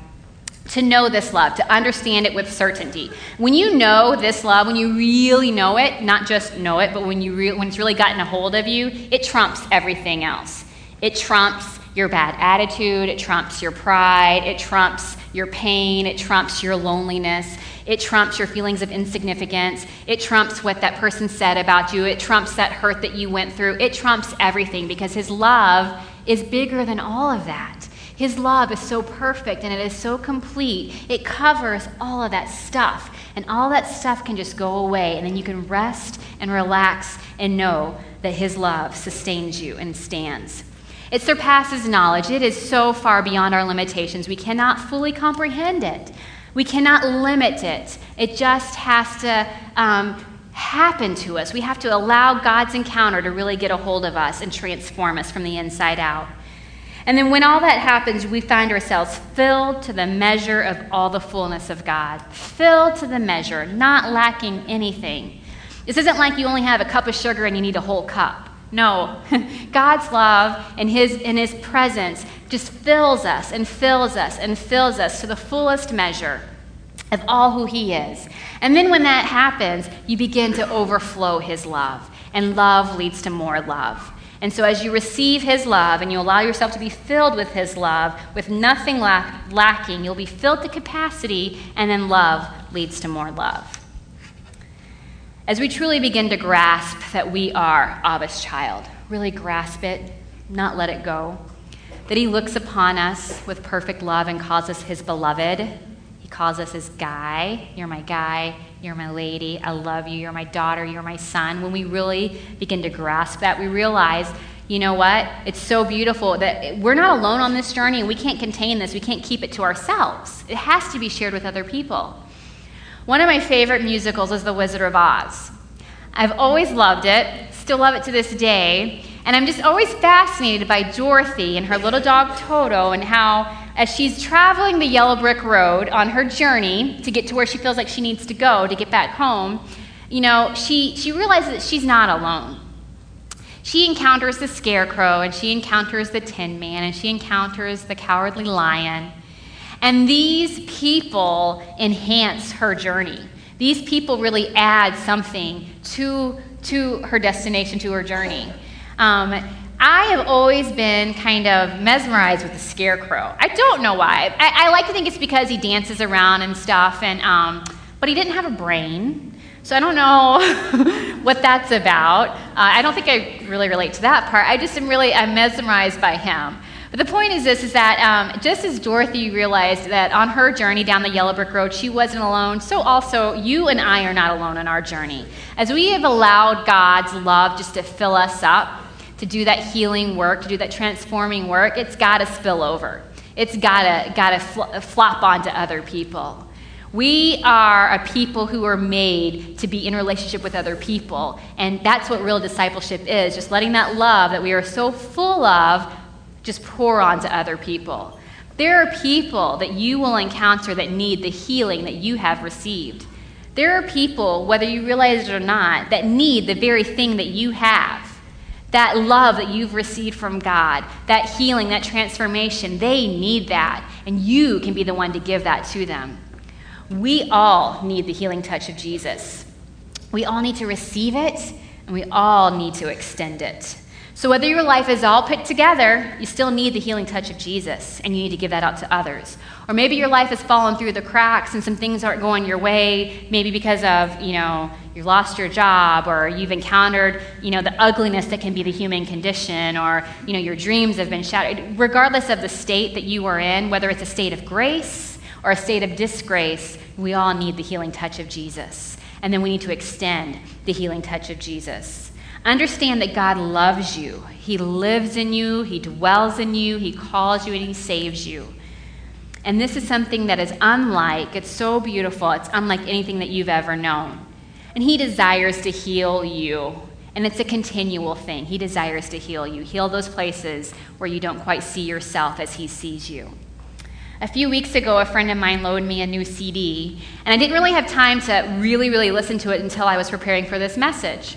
To 0.71 0.83
know 0.83 1.09
this 1.09 1.33
love, 1.33 1.55
to 1.57 1.73
understand 1.73 2.27
it 2.27 2.35
with 2.35 2.53
certainty. 2.53 3.11
When 3.39 3.55
you 3.55 3.77
know 3.77 4.17
this 4.17 4.43
love, 4.43 4.67
when 4.67 4.77
you 4.77 4.97
really 4.97 5.53
know 5.53 5.79
it, 5.79 6.03
not 6.03 6.27
just 6.27 6.59
know 6.59 6.81
it, 6.81 6.93
but 6.93 7.07
when, 7.07 7.23
you 7.23 7.35
re- 7.35 7.53
when 7.53 7.69
it's 7.69 7.79
really 7.79 7.95
gotten 7.95 8.21
a 8.21 8.25
hold 8.25 8.55
of 8.55 8.67
you, 8.67 8.89
it 8.89 9.23
trumps 9.23 9.63
everything 9.71 10.25
else. 10.25 10.65
It 11.01 11.15
trumps 11.15 11.79
your 11.95 12.09
bad 12.09 12.35
attitude, 12.39 13.09
it 13.09 13.19
trumps 13.19 13.63
your 13.63 13.73
pride, 13.73 14.43
it 14.45 14.59
trumps 14.59 15.17
your 15.33 15.47
pain, 15.47 16.07
it 16.07 16.19
trumps 16.19 16.63
your 16.63 16.77
loneliness, 16.77 17.57
it 17.87 18.01
trumps 18.01 18.39
your 18.39 18.49
feelings 18.49 18.83
of 18.83 18.91
insignificance. 18.91 19.87
It 20.07 20.21
trumps 20.21 20.65
what 20.65 20.81
that 20.81 20.97
person 20.97 21.29
said 21.29 21.57
about 21.57 21.93
you. 21.93 22.05
It 22.05 22.19
trumps 22.19 22.57
that 22.57 22.73
hurt 22.73 23.03
that 23.03 23.15
you 23.15 23.31
went 23.31 23.53
through. 23.53 23.77
It 23.79 23.93
trumps 23.93 24.35
everything 24.41 24.89
because 24.89 25.15
His 25.15 25.31
love 25.31 26.03
is 26.27 26.43
bigger 26.43 26.85
than 26.85 26.99
all 26.99 27.31
of 27.31 27.45
that. 27.47 27.89
His 28.17 28.39
love 28.39 28.73
is 28.73 28.81
so 28.81 29.03
perfect 29.03 29.63
and 29.63 29.73
it 29.73 29.81
is 29.81 29.95
so 29.95 30.17
complete. 30.17 30.95
It 31.09 31.25
covers 31.25 31.87
all 32.01 32.23
of 32.23 32.31
that 32.31 32.49
stuff. 32.49 33.15
And 33.37 33.45
all 33.47 33.69
that 33.71 33.87
stuff 33.87 34.25
can 34.25 34.37
just 34.37 34.57
go 34.57 34.79
away. 34.79 35.19
And 35.19 35.27
then 35.27 35.37
you 35.37 35.45
can 35.45 35.67
rest 35.69 36.21
and 36.41 36.51
relax 36.51 37.19
and 37.39 37.57
know 37.57 37.99
that 38.23 38.33
His 38.33 38.57
love 38.57 38.97
sustains 38.97 39.61
you 39.61 39.77
and 39.77 39.95
stands. 39.95 40.65
It 41.13 41.23
surpasses 41.23 41.87
knowledge. 41.87 42.31
It 42.31 42.43
is 42.43 42.57
so 42.57 42.93
far 42.93 43.23
beyond 43.23 43.55
our 43.55 43.65
limitations. 43.65 44.27
We 44.27 44.35
cannot 44.35 44.81
fully 44.81 45.13
comprehend 45.13 45.85
it. 45.85 46.11
We 46.57 46.65
cannot 46.65 47.05
limit 47.05 47.63
it. 47.63 47.99
It 48.17 48.35
just 48.35 48.77
has 48.77 49.21
to 49.21 49.47
um, 49.77 50.25
happen 50.53 51.15
to 51.17 51.39
us. 51.39 51.53
We 51.53 51.61
have 51.61 51.79
to 51.81 51.95
allow 51.95 52.41
God's 52.41 52.75
encounter 52.75 53.21
to 53.21 53.31
really 53.31 53.57
get 53.57 53.71
a 53.71 53.77
hold 53.77 54.07
of 54.07 54.17
us 54.17 54.41
and 54.41 54.51
transform 54.51 55.19
us 55.19 55.31
from 55.31 55.43
the 55.43 55.59
inside 55.59 55.99
out. 55.99 56.27
And 57.05 57.19
then 57.19 57.29
when 57.29 57.43
all 57.43 57.61
that 57.61 57.79
happens, 57.79 58.27
we 58.27 58.41
find 58.41 58.73
ourselves 58.73 59.19
filled 59.35 59.83
to 59.83 59.93
the 59.93 60.07
measure 60.07 60.63
of 60.63 60.79
all 60.91 61.11
the 61.11 61.21
fullness 61.21 61.69
of 61.69 61.85
God. 61.85 62.23
Filled 62.33 62.97
to 62.97 63.07
the 63.07 63.19
measure, 63.19 63.67
not 63.67 64.11
lacking 64.11 64.65
anything. 64.67 65.43
This 65.85 65.99
isn't 65.99 66.17
like 66.17 66.39
you 66.39 66.47
only 66.47 66.63
have 66.63 66.81
a 66.81 66.87
cup 66.87 67.07
of 67.07 67.15
sugar 67.15 67.45
and 67.45 67.55
you 67.55 67.61
need 67.61 67.77
a 67.77 67.83
whole 67.83 68.05
cup. 68.05 68.49
No, 68.73 69.21
God's 69.73 70.11
love 70.11 70.73
and 70.79 70.89
his, 70.89 71.21
and 71.21 71.37
his 71.37 71.55
presence 71.57 72.25
just 72.49 72.71
fills 72.71 73.25
us 73.25 73.53
and 73.53 73.67
fills 73.67 74.17
us 74.17 74.39
and 74.39 74.59
fills 74.59 74.99
us 74.99 75.21
to 75.21 75.27
the 75.27 75.37
fullest 75.37 75.93
measure 75.93 76.41
of 77.13 77.23
all 77.29 77.53
who 77.53 77.67
He 77.67 77.93
is. 77.93 78.29
And 78.61 78.75
then 78.75 78.91
when 78.91 79.03
that 79.05 79.25
happens, 79.27 79.89
you 80.07 80.17
begin 80.17 80.53
to 80.55 80.69
overflow 80.71 81.39
His 81.39 81.67
love, 81.67 82.09
and 82.33 82.57
love 82.57 82.97
leads 82.97 83.23
to 83.23 83.31
more 83.31 83.61
love. 83.61 84.13
And 84.41 84.53
so, 84.53 84.65
as 84.65 84.85
you 84.85 84.93
receive 84.93 85.43
His 85.43 85.67
love 85.67 86.03
and 86.03 86.13
you 86.13 86.19
allow 86.19 86.41
yourself 86.41 86.73
to 86.73 86.79
be 86.79 86.91
filled 86.91 87.37
with 87.37 87.53
His 87.53 87.77
love, 87.77 88.19
with 88.35 88.51
nothing 88.51 88.99
lack- 88.99 89.51
lacking, 89.51 90.05
you'll 90.05 90.15
be 90.15 90.27
filled 90.27 90.63
to 90.63 90.69
capacity, 90.69 91.61
and 91.75 91.91
then 91.91 92.09
love 92.09 92.47
leads 92.73 93.01
to 93.01 93.09
more 93.09 93.31
love. 93.31 93.81
As 95.49 95.61
we 95.61 95.69
truly 95.69 96.01
begin 96.01 96.29
to 96.31 96.37
grasp 96.37 96.99
that 97.13 97.31
we 97.31 97.53
are 97.53 98.01
Abba's 98.05 98.43
child, 98.43 98.85
really 99.09 99.31
grasp 99.31 99.85
it, 99.85 100.13
not 100.49 100.77
let 100.77 100.91
it 100.91 101.05
go, 101.05 101.39
that 102.09 102.17
He 102.17 102.27
looks 102.27 102.57
upon 102.57 102.99
us 102.99 103.45
with 103.47 103.63
perfect 103.63 104.03
love 104.03 104.29
and 104.29 104.41
calls 104.41 104.71
us 104.71 104.83
His 104.83 105.03
beloved 105.03 105.61
He 106.21 106.29
calls 106.29 106.59
us 106.59 106.73
his 106.73 106.89
guy. 106.91 107.69
You're 107.77 107.87
my 107.87 108.03
guy. 108.03 108.57
You're 108.83 108.95
my 108.95 109.11
lady. 109.11 109.61
I 109.63 109.71
love 109.71 110.09
you. 110.09 110.19
You're 110.19 110.33
my 110.33 110.45
daughter. 110.45 110.85
You're 110.85 111.03
my 111.03 111.17
son. 111.17 111.63
When 111.63 111.73
we 111.73 111.85
really 111.85 112.41
begin 112.59 112.83
to 112.83 112.91
grasp 112.91 113.41
that, 113.41 113.59
we 113.59 113.67
realize 113.67 114.29
you 114.69 114.81
know 114.81 114.95
what? 114.95 115.29
It's 115.47 115.61
so 115.61 115.85
beautiful 115.85 116.39
that 116.39 116.79
we're 116.79 116.95
not 116.95 117.19
alone 117.19 117.41
on 117.41 117.55
this 117.55 117.73
journey 117.73 118.03
we 118.03 118.17
can't 118.17 118.41
contain 118.41 118.81
this. 118.81 118.93
We 118.95 119.01
can't 119.01 119.23
keep 119.23 119.45
it 119.45 119.53
to 119.53 119.63
ourselves. 119.63 120.45
It 120.49 120.57
has 120.57 120.93
to 120.93 120.99
be 120.99 121.09
shared 121.09 121.33
with 121.33 121.45
other 121.45 121.63
people. 121.63 122.21
One 123.05 123.21
of 123.21 123.29
my 123.29 123.39
favorite 123.39 123.85
musicals 123.85 124.33
is 124.33 124.43
The 124.43 124.53
Wizard 124.53 124.83
of 124.83 124.97
Oz. 124.97 125.53
I've 126.13 126.33
always 126.33 126.73
loved 126.73 127.05
it, 127.05 127.53
still 127.53 127.79
love 127.79 127.95
it 127.95 128.03
to 128.05 128.11
this 128.11 128.35
day, 128.35 129.05
and 129.27 129.37
I'm 129.37 129.45
just 129.45 129.63
always 129.63 129.93
fascinated 129.95 130.67
by 130.67 130.83
Dorothy 130.83 131.59
and 131.59 131.67
her 131.67 131.77
little 131.77 132.01
dog 132.01 132.39
Toto 132.39 132.93
and 132.93 133.05
how, 133.05 133.69
as 133.77 133.91
she's 133.95 134.23
traveling 134.23 134.79
the 134.79 134.87
yellow 134.87 135.21
brick 135.21 135.45
road 135.45 135.91
on 135.91 136.09
her 136.09 136.25
journey 136.25 136.99
to 137.03 137.11
get 137.11 137.27
to 137.27 137.35
where 137.35 137.45
she 137.45 137.59
feels 137.59 137.77
like 137.77 137.89
she 137.89 138.01
needs 138.01 138.25
to 138.25 138.35
go 138.35 138.67
to 138.67 138.75
get 138.75 138.91
back 138.91 139.11
home, 139.11 139.61
you 140.09 140.23
know, 140.23 140.55
she, 140.55 140.97
she 140.97 141.13
realizes 141.13 141.51
that 141.51 141.63
she's 141.63 141.85
not 141.85 142.09
alone 142.09 142.61
she 143.67 143.85
encounters 143.85 144.39
the 144.39 144.47
scarecrow 144.47 145.23
and 145.23 145.35
she 145.35 145.51
encounters 145.51 146.11
the 146.11 146.21
tin 146.21 146.61
man 146.61 146.85
and 146.85 146.95
she 146.95 147.11
encounters 147.11 147.83
the 147.83 147.97
cowardly 147.97 148.45
lion. 148.45 149.11
And 149.83 150.09
these 150.09 150.61
people 150.79 151.65
enhance 151.77 152.53
her 152.53 152.77
journey. 152.77 153.19
These 153.59 153.83
people 153.83 154.19
really 154.19 154.55
add 154.55 154.95
something 154.95 155.67
to, 155.83 156.39
to 156.63 156.99
her 156.99 157.19
destination, 157.19 157.81
to 157.81 157.91
her 157.91 158.05
journey. 158.05 158.53
Um, 158.99 159.35
I 159.79 160.05
have 160.07 160.27
always 160.27 160.73
been 160.73 161.13
kind 161.13 161.47
of 161.47 161.81
mesmerized 161.83 162.43
with 162.43 162.55
the 162.55 162.59
scarecrow. 162.59 163.35
I 163.39 163.49
don't 163.49 163.83
know 163.83 163.95
why. 163.95 164.35
I, 164.39 164.67
I 164.67 164.71
like 164.71 164.87
to 164.87 164.93
think 164.93 165.07
it's 165.07 165.19
because 165.19 165.51
he 165.51 165.59
dances 165.59 166.01
around 166.01 166.41
and 166.43 166.57
stuff, 166.57 167.03
and, 167.03 167.21
um, 167.21 167.63
but 168.01 168.09
he 168.09 168.15
didn't 168.15 168.33
have 168.33 168.47
a 168.47 168.51
brain. 168.57 169.39
So 169.63 169.77
I 169.77 169.81
don't 169.81 169.97
know 169.97 171.21
what 171.23 171.43
that's 171.43 171.73
about. 171.73 172.31
Uh, 172.31 172.37
I 172.55 172.81
don't 172.81 172.95
think 172.95 173.09
I 173.09 173.45
really 173.47 173.69
relate 173.69 173.93
to 173.95 174.03
that 174.03 174.31
part. 174.31 174.47
I 174.47 174.57
just 174.57 174.77
am 174.79 174.89
really 174.89 175.13
I'm 175.13 175.35
mesmerized 175.35 176.01
by 176.01 176.17
him. 176.17 176.57
But 176.91 177.05
the 177.05 177.13
point 177.13 177.33
is 177.33 177.45
this: 177.45 177.65
is 177.65 177.73
that 177.73 177.99
um, 177.99 178.41
just 178.41 178.65
as 178.65 178.79
Dorothy 178.79 179.31
realized 179.31 179.91
that 179.91 180.13
on 180.13 180.29
her 180.29 180.53
journey 180.53 180.85
down 180.85 181.03
the 181.03 181.11
yellow 181.11 181.35
brick 181.35 181.53
road 181.53 181.75
she 181.75 181.91
wasn't 181.91 182.23
alone, 182.23 182.61
so 182.61 182.81
also 182.81 183.35
you 183.35 183.69
and 183.69 183.81
I 183.81 184.05
are 184.05 184.15
not 184.15 184.37
alone 184.39 184.57
on 184.57 184.69
our 184.69 184.81
journey. 184.81 185.27
As 185.57 185.73
we 185.73 185.91
have 185.91 186.05
allowed 186.05 186.65
God's 186.65 187.13
love 187.13 187.59
just 187.59 187.75
to 187.75 187.83
fill 187.83 188.15
us 188.15 188.43
up, 188.43 188.86
to 189.19 189.27
do 189.27 189.45
that 189.45 189.59
healing 189.61 190.17
work, 190.17 190.43
to 190.43 190.49
do 190.49 190.57
that 190.59 190.71
transforming 190.71 191.49
work, 191.49 191.79
it's 191.79 191.97
got 191.97 192.19
to 192.19 192.27
spill 192.27 192.63
over. 192.63 193.03
It's 193.35 193.57
got 193.57 193.83
to 193.83 194.13
got 194.15 194.31
to 194.31 194.39
fl- 194.39 194.63
uh, 194.63 194.81
flop 194.81 195.23
onto 195.23 195.51
other 195.51 195.83
people. 195.83 196.47
We 196.93 197.43
are 197.45 197.93
a 197.93 198.07
people 198.07 198.47
who 198.47 198.65
are 198.65 198.77
made 198.77 199.59
to 199.59 199.67
be 199.67 199.87
in 199.87 199.95
relationship 199.95 200.43
with 200.43 200.55
other 200.55 200.77
people. 200.77 201.39
And 201.59 201.85
that's 201.85 202.09
what 202.09 202.23
real 202.23 202.41
discipleship 202.41 203.07
is 203.07 203.35
just 203.35 203.51
letting 203.51 203.73
that 203.73 203.97
love 203.97 204.31
that 204.31 204.43
we 204.43 204.53
are 204.53 204.63
so 204.63 204.93
full 204.93 205.45
of 205.45 205.93
just 206.43 206.63
pour 206.63 207.01
onto 207.01 207.27
other 207.27 207.57
people. 207.57 208.19
There 208.57 208.83
are 208.83 208.91
people 209.03 209.59
that 209.59 209.73
you 209.73 209.99
will 209.99 210.17
encounter 210.17 210.75
that 210.75 210.91
need 210.91 211.23
the 211.23 211.29
healing 211.29 211.85
that 211.85 211.95
you 211.95 212.17
have 212.17 212.43
received. 212.43 213.05
There 213.55 213.75
are 213.75 213.83
people, 213.83 214.47
whether 214.47 214.65
you 214.65 214.87
realize 214.87 215.29
it 215.29 215.35
or 215.35 215.41
not, 215.41 215.91
that 215.91 216.07
need 216.07 216.47
the 216.47 216.55
very 216.55 216.85
thing 216.85 217.17
that 217.17 217.27
you 217.27 217.51
have. 217.51 218.16
That 218.73 218.99
love 218.99 219.37
that 219.37 219.49
you've 219.49 219.75
received 219.75 220.19
from 220.19 220.39
God, 220.39 220.85
that 221.07 221.31
healing, 221.31 221.69
that 221.69 221.85
transformation, 221.85 222.79
they 222.79 223.07
need 223.07 223.49
that. 223.49 223.89
And 224.07 224.19
you 224.21 224.61
can 224.61 224.75
be 224.75 224.83
the 224.83 224.95
one 224.95 225.13
to 225.13 225.21
give 225.21 225.45
that 225.45 225.67
to 225.69 225.87
them. 225.87 226.19
We 226.91 227.29
all 227.31 227.83
need 227.83 228.07
the 228.07 228.13
healing 228.13 228.43
touch 228.43 228.69
of 228.69 228.77
Jesus. 228.77 229.45
We 230.13 230.25
all 230.25 230.41
need 230.41 230.57
to 230.57 230.67
receive 230.67 231.15
it, 231.15 231.41
and 231.87 231.95
we 231.95 232.05
all 232.05 232.57
need 232.57 232.75
to 232.75 232.89
extend 232.89 233.43
it. 233.43 233.79
So, 234.17 234.31
whether 234.31 234.47
your 234.47 234.63
life 234.63 234.89
is 234.89 235.05
all 235.05 235.25
put 235.25 235.45
together, 235.45 236.17
you 236.19 236.25
still 236.25 236.51
need 236.51 236.73
the 236.73 236.81
healing 236.81 237.05
touch 237.05 237.29
of 237.29 237.37
Jesus, 237.37 238.01
and 238.01 238.17
you 238.17 238.23
need 238.23 238.31
to 238.31 238.39
give 238.39 238.51
that 238.51 238.63
out 238.63 238.79
to 238.79 238.91
others. 238.91 239.37
Or 239.69 239.75
maybe 239.75 239.97
your 239.97 240.09
life 240.09 240.31
has 240.31 240.43
fallen 240.43 240.77
through 240.77 240.93
the 240.93 241.03
cracks 241.03 241.53
and 241.53 241.63
some 241.63 241.77
things 241.77 242.03
aren't 242.03 242.23
going 242.23 242.47
your 242.47 242.57
way, 242.57 243.29
maybe 243.31 243.51
because 243.51 243.85
of, 243.85 244.19
you 244.23 244.33
know, 244.33 244.71
you 244.95 245.03
lost 245.03 245.39
your 245.39 245.51
job 245.51 246.09
or 246.09 246.29
you've 246.29 246.51
encountered, 246.51 247.21
you 247.43 247.51
know, 247.51 247.61
the 247.61 247.79
ugliness 247.79 248.25
that 248.29 248.41
can 248.41 248.55
be 248.55 248.63
the 248.63 248.71
human 248.71 249.05
condition 249.05 249.77
or, 249.77 250.03
you 250.27 250.33
know, 250.33 250.39
your 250.39 250.57
dreams 250.57 250.97
have 250.97 251.11
been 251.11 251.23
shattered. 251.23 251.79
Regardless 251.79 252.31
of 252.31 252.41
the 252.41 252.49
state 252.49 252.95
that 252.95 253.05
you 253.05 253.27
are 253.27 253.39
in, 253.39 253.69
whether 253.69 253.91
it's 253.91 254.01
a 254.01 254.07
state 254.07 254.33
of 254.33 254.47
grace 254.47 255.19
or 255.45 255.51
a 255.51 255.57
state 255.57 255.83
of 255.83 255.95
disgrace, 255.95 256.79
we 256.97 257.13
all 257.13 257.35
need 257.35 257.59
the 257.59 257.63
healing 257.63 257.93
touch 257.93 258.19
of 258.19 258.31
Jesus. 258.31 258.97
And 259.21 259.31
then 259.31 259.43
we 259.43 259.51
need 259.51 259.61
to 259.61 259.73
extend 259.73 260.39
the 260.65 260.73
healing 260.73 261.03
touch 261.03 261.29
of 261.29 261.39
Jesus. 261.39 262.06
Understand 262.47 263.03
that 263.03 263.13
God 263.13 263.39
loves 263.39 263.99
you. 263.99 264.23
He 264.39 264.57
lives 264.57 265.17
in 265.17 265.33
you, 265.33 265.65
He 265.65 265.81
dwells 265.81 266.39
in 266.39 266.55
you, 266.55 266.77
He 266.77 266.93
calls 266.93 267.45
you, 267.45 267.53
and 267.53 267.63
He 267.65 267.75
saves 267.75 268.25
you. 268.25 268.47
And 269.45 269.61
this 269.61 269.75
is 269.75 269.87
something 269.87 270.27
that 270.27 270.39
is 270.39 270.53
unlike, 270.61 271.35
it's 271.35 271.51
so 271.51 271.81
beautiful, 271.81 272.31
it's 272.31 272.49
unlike 272.53 272.83
anything 272.83 273.19
that 273.19 273.31
you've 273.31 273.49
ever 273.49 273.75
known. 273.75 274.25
And 274.77 274.85
He 274.85 274.97
desires 274.97 275.61
to 275.63 275.73
heal 275.73 276.25
you. 276.25 276.83
And 277.17 277.27
it's 277.27 277.41
a 277.41 277.45
continual 277.45 278.15
thing. 278.15 278.45
He 278.45 278.59
desires 278.59 279.09
to 279.09 279.19
heal 279.19 279.45
you, 279.45 279.65
heal 279.65 279.89
those 279.89 280.09
places 280.09 280.73
where 280.99 281.09
you 281.09 281.19
don't 281.19 281.41
quite 281.41 281.65
see 281.65 281.83
yourself 281.83 282.39
as 282.39 282.55
He 282.55 282.69
sees 282.69 283.11
you. 283.11 283.33
A 284.21 284.29
few 284.29 284.49
weeks 284.49 284.77
ago, 284.77 284.99
a 284.99 285.05
friend 285.05 285.33
of 285.33 285.37
mine 285.37 285.65
loaned 285.65 285.89
me 285.89 286.01
a 286.01 286.07
new 286.07 286.25
CD, 286.25 287.03
and 287.25 287.35
I 287.35 287.37
didn't 287.37 287.55
really 287.55 287.73
have 287.73 287.89
time 287.89 288.21
to 288.21 288.57
really, 288.61 288.89
really 288.89 289.11
listen 289.11 289.37
to 289.39 289.53
it 289.53 289.61
until 289.61 289.87
I 289.87 289.97
was 289.97 290.11
preparing 290.11 290.45
for 290.45 290.61
this 290.61 290.77
message. 290.77 291.37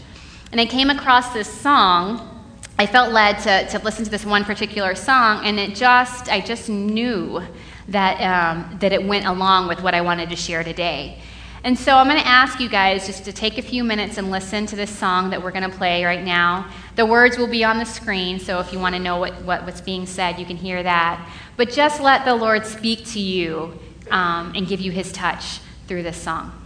And 0.51 0.59
I 0.59 0.65
came 0.65 0.89
across 0.89 1.31
this 1.31 1.47
song. 1.47 2.25
I 2.79 2.85
felt 2.85 3.11
led 3.11 3.39
to, 3.39 3.67
to 3.77 3.83
listen 3.83 4.05
to 4.05 4.09
this 4.09 4.25
one 4.25 4.45
particular 4.45 4.95
song, 4.95 5.45
and 5.45 5.59
it 5.59 5.75
just, 5.75 6.29
I 6.31 6.39
just 6.39 6.69
knew 6.69 7.43
that, 7.89 8.21
um, 8.21 8.77
that 8.79 8.93
it 8.93 9.05
went 9.05 9.25
along 9.25 9.67
with 9.67 9.83
what 9.83 9.93
I 9.93 10.01
wanted 10.01 10.29
to 10.29 10.35
share 10.35 10.63
today. 10.63 11.19
And 11.63 11.77
so 11.77 11.97
I'm 11.97 12.07
going 12.07 12.21
to 12.21 12.25
ask 12.27 12.59
you 12.61 12.69
guys 12.69 13.05
just 13.05 13.25
to 13.25 13.33
take 13.33 13.57
a 13.57 13.61
few 13.61 13.83
minutes 13.83 14.17
and 14.17 14.31
listen 14.31 14.65
to 14.67 14.77
this 14.77 14.89
song 14.89 15.29
that 15.31 15.43
we're 15.43 15.51
going 15.51 15.69
to 15.69 15.77
play 15.77 16.05
right 16.05 16.23
now. 16.23 16.71
The 16.95 17.05
words 17.05 17.37
will 17.37 17.49
be 17.49 17.65
on 17.65 17.77
the 17.77 17.85
screen, 17.85 18.39
so 18.39 18.59
if 18.59 18.71
you 18.71 18.79
want 18.79 18.95
to 18.95 19.01
know 19.01 19.17
what, 19.17 19.33
what, 19.43 19.65
what's 19.65 19.81
being 19.81 20.05
said, 20.05 20.39
you 20.39 20.45
can 20.45 20.55
hear 20.55 20.81
that. 20.81 21.29
But 21.57 21.69
just 21.69 22.01
let 22.01 22.23
the 22.23 22.33
Lord 22.33 22.65
speak 22.65 23.05
to 23.07 23.19
you 23.19 23.77
um, 24.09 24.53
and 24.55 24.65
give 24.65 24.79
you 24.79 24.93
his 24.93 25.11
touch 25.11 25.59
through 25.87 26.03
this 26.03 26.17
song. 26.17 26.58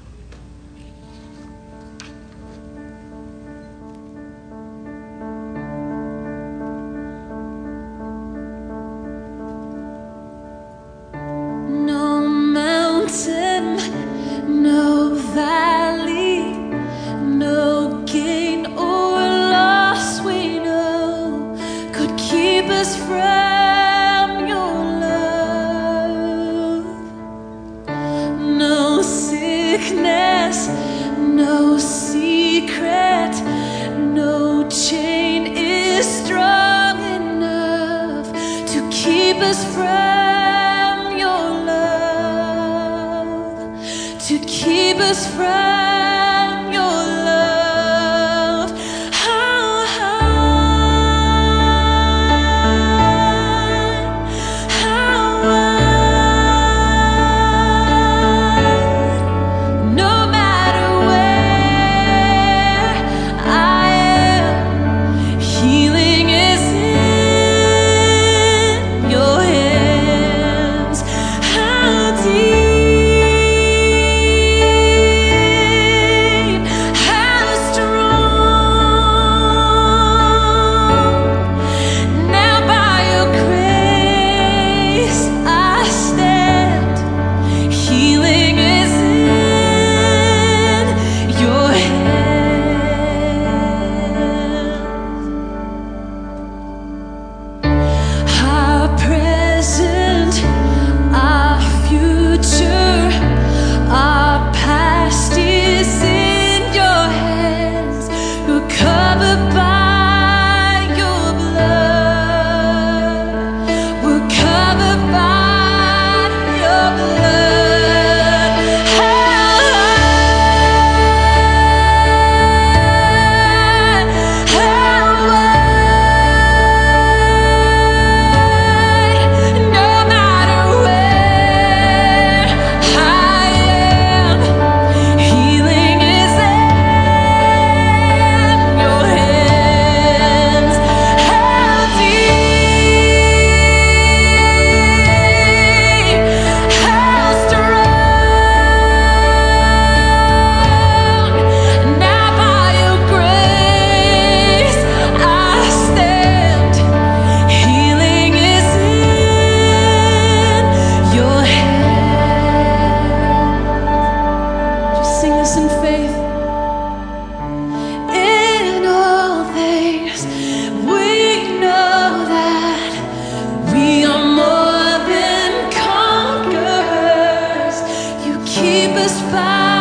is 179.03 179.19
found. 179.23 179.72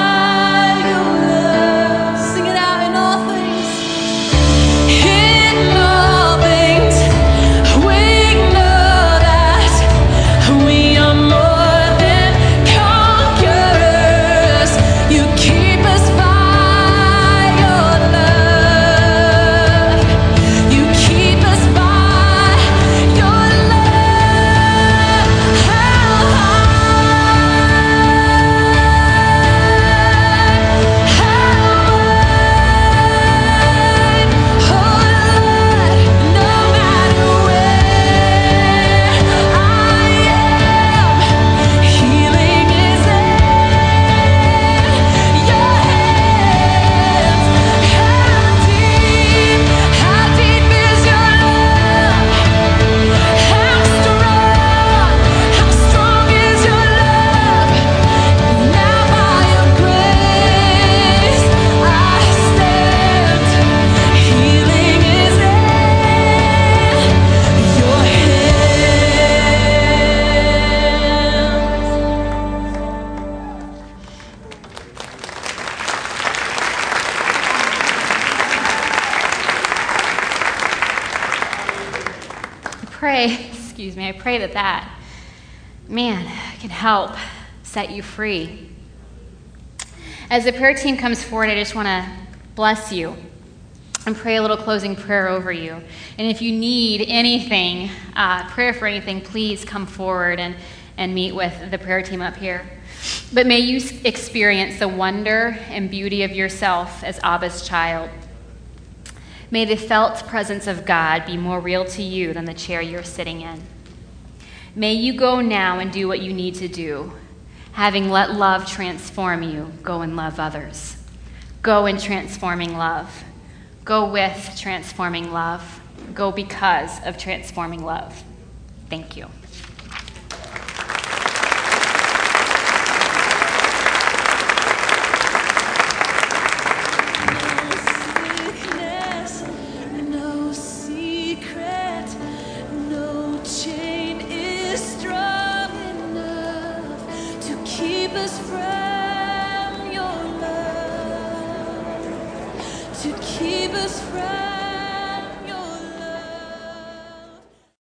May 83.03 84.09
I 84.11 84.13
pray 84.17 84.39
that 84.39 84.53
that, 84.53 84.89
man, 85.89 86.25
can 86.61 86.71
help 86.71 87.11
set 87.65 87.91
you 87.91 88.01
free. 88.01 88.71
As 90.31 90.45
the 90.45 90.53
prayer 90.53 90.75
team 90.75 90.97
comes 90.97 91.21
forward, 91.25 91.51
I 91.51 91.57
just 91.57 91.75
want 91.75 91.89
to 91.89 92.09
bless 92.55 92.93
you 92.93 93.17
and 94.07 94.15
pray 94.15 94.37
a 94.37 94.41
little 94.41 94.57
closing 94.57 94.95
prayer 94.95 95.27
over 95.27 95.51
you. 95.51 95.83
And 96.17 96.31
if 96.31 96.41
you 96.41 96.53
need 96.53 97.05
anything, 97.09 97.91
uh, 98.15 98.49
prayer 98.51 98.73
for 98.73 98.87
anything, 98.87 99.21
please 99.21 99.65
come 99.65 99.85
forward 99.85 100.39
and, 100.39 100.55
and 100.97 101.13
meet 101.13 101.35
with 101.35 101.73
the 101.73 101.79
prayer 101.79 102.03
team 102.03 102.23
up 102.23 102.37
here. 102.37 102.65
But 103.35 103.49
may 103.49 103.59
you 103.59 103.81
experience 104.05 104.79
the 104.79 104.87
wonder 104.87 105.59
and 105.71 105.91
beauty 105.91 106.23
of 106.23 106.31
yourself 106.31 107.03
as 107.03 107.19
Abba's 107.25 107.67
child. 107.67 108.11
May 109.53 109.67
the 109.67 109.77
felt 109.77 110.27
presence 110.29 110.67
of 110.67 110.87
God 110.87 111.27
be 111.27 111.37
more 111.37 111.61
real 111.61 111.85
to 111.85 112.03
you 112.03 112.33
than 112.33 112.47
the 112.47 112.55
chair 112.55 112.81
you're 112.81 113.03
sitting 113.03 113.43
in. 113.43 113.63
May 114.75 114.95
you 114.95 115.13
go 115.13 115.43
now 115.43 115.79
and 115.79 115.93
do 115.93 116.09
what 116.09 116.23
you 116.23 116.33
need 116.33 116.55
to 116.55 116.69
do. 116.69 117.13
Having 117.73 118.09
let 118.09 118.33
love 118.33 118.67
transform 118.67 119.43
you, 119.43 119.71
go 119.83 120.01
and 120.01 120.17
love 120.17 120.41
others. 120.41 120.97
Go 121.61 121.85
in 121.85 121.99
transforming 121.99 122.79
love. 122.79 123.25
Go 123.85 124.11
with 124.11 124.57
transforming 124.59 125.31
love. 125.35 125.83
Go 126.15 126.33
because 126.33 127.05
of 127.05 127.19
transforming 127.19 127.85
love. 127.85 128.25
Thank 128.89 129.19
you. 129.19 129.29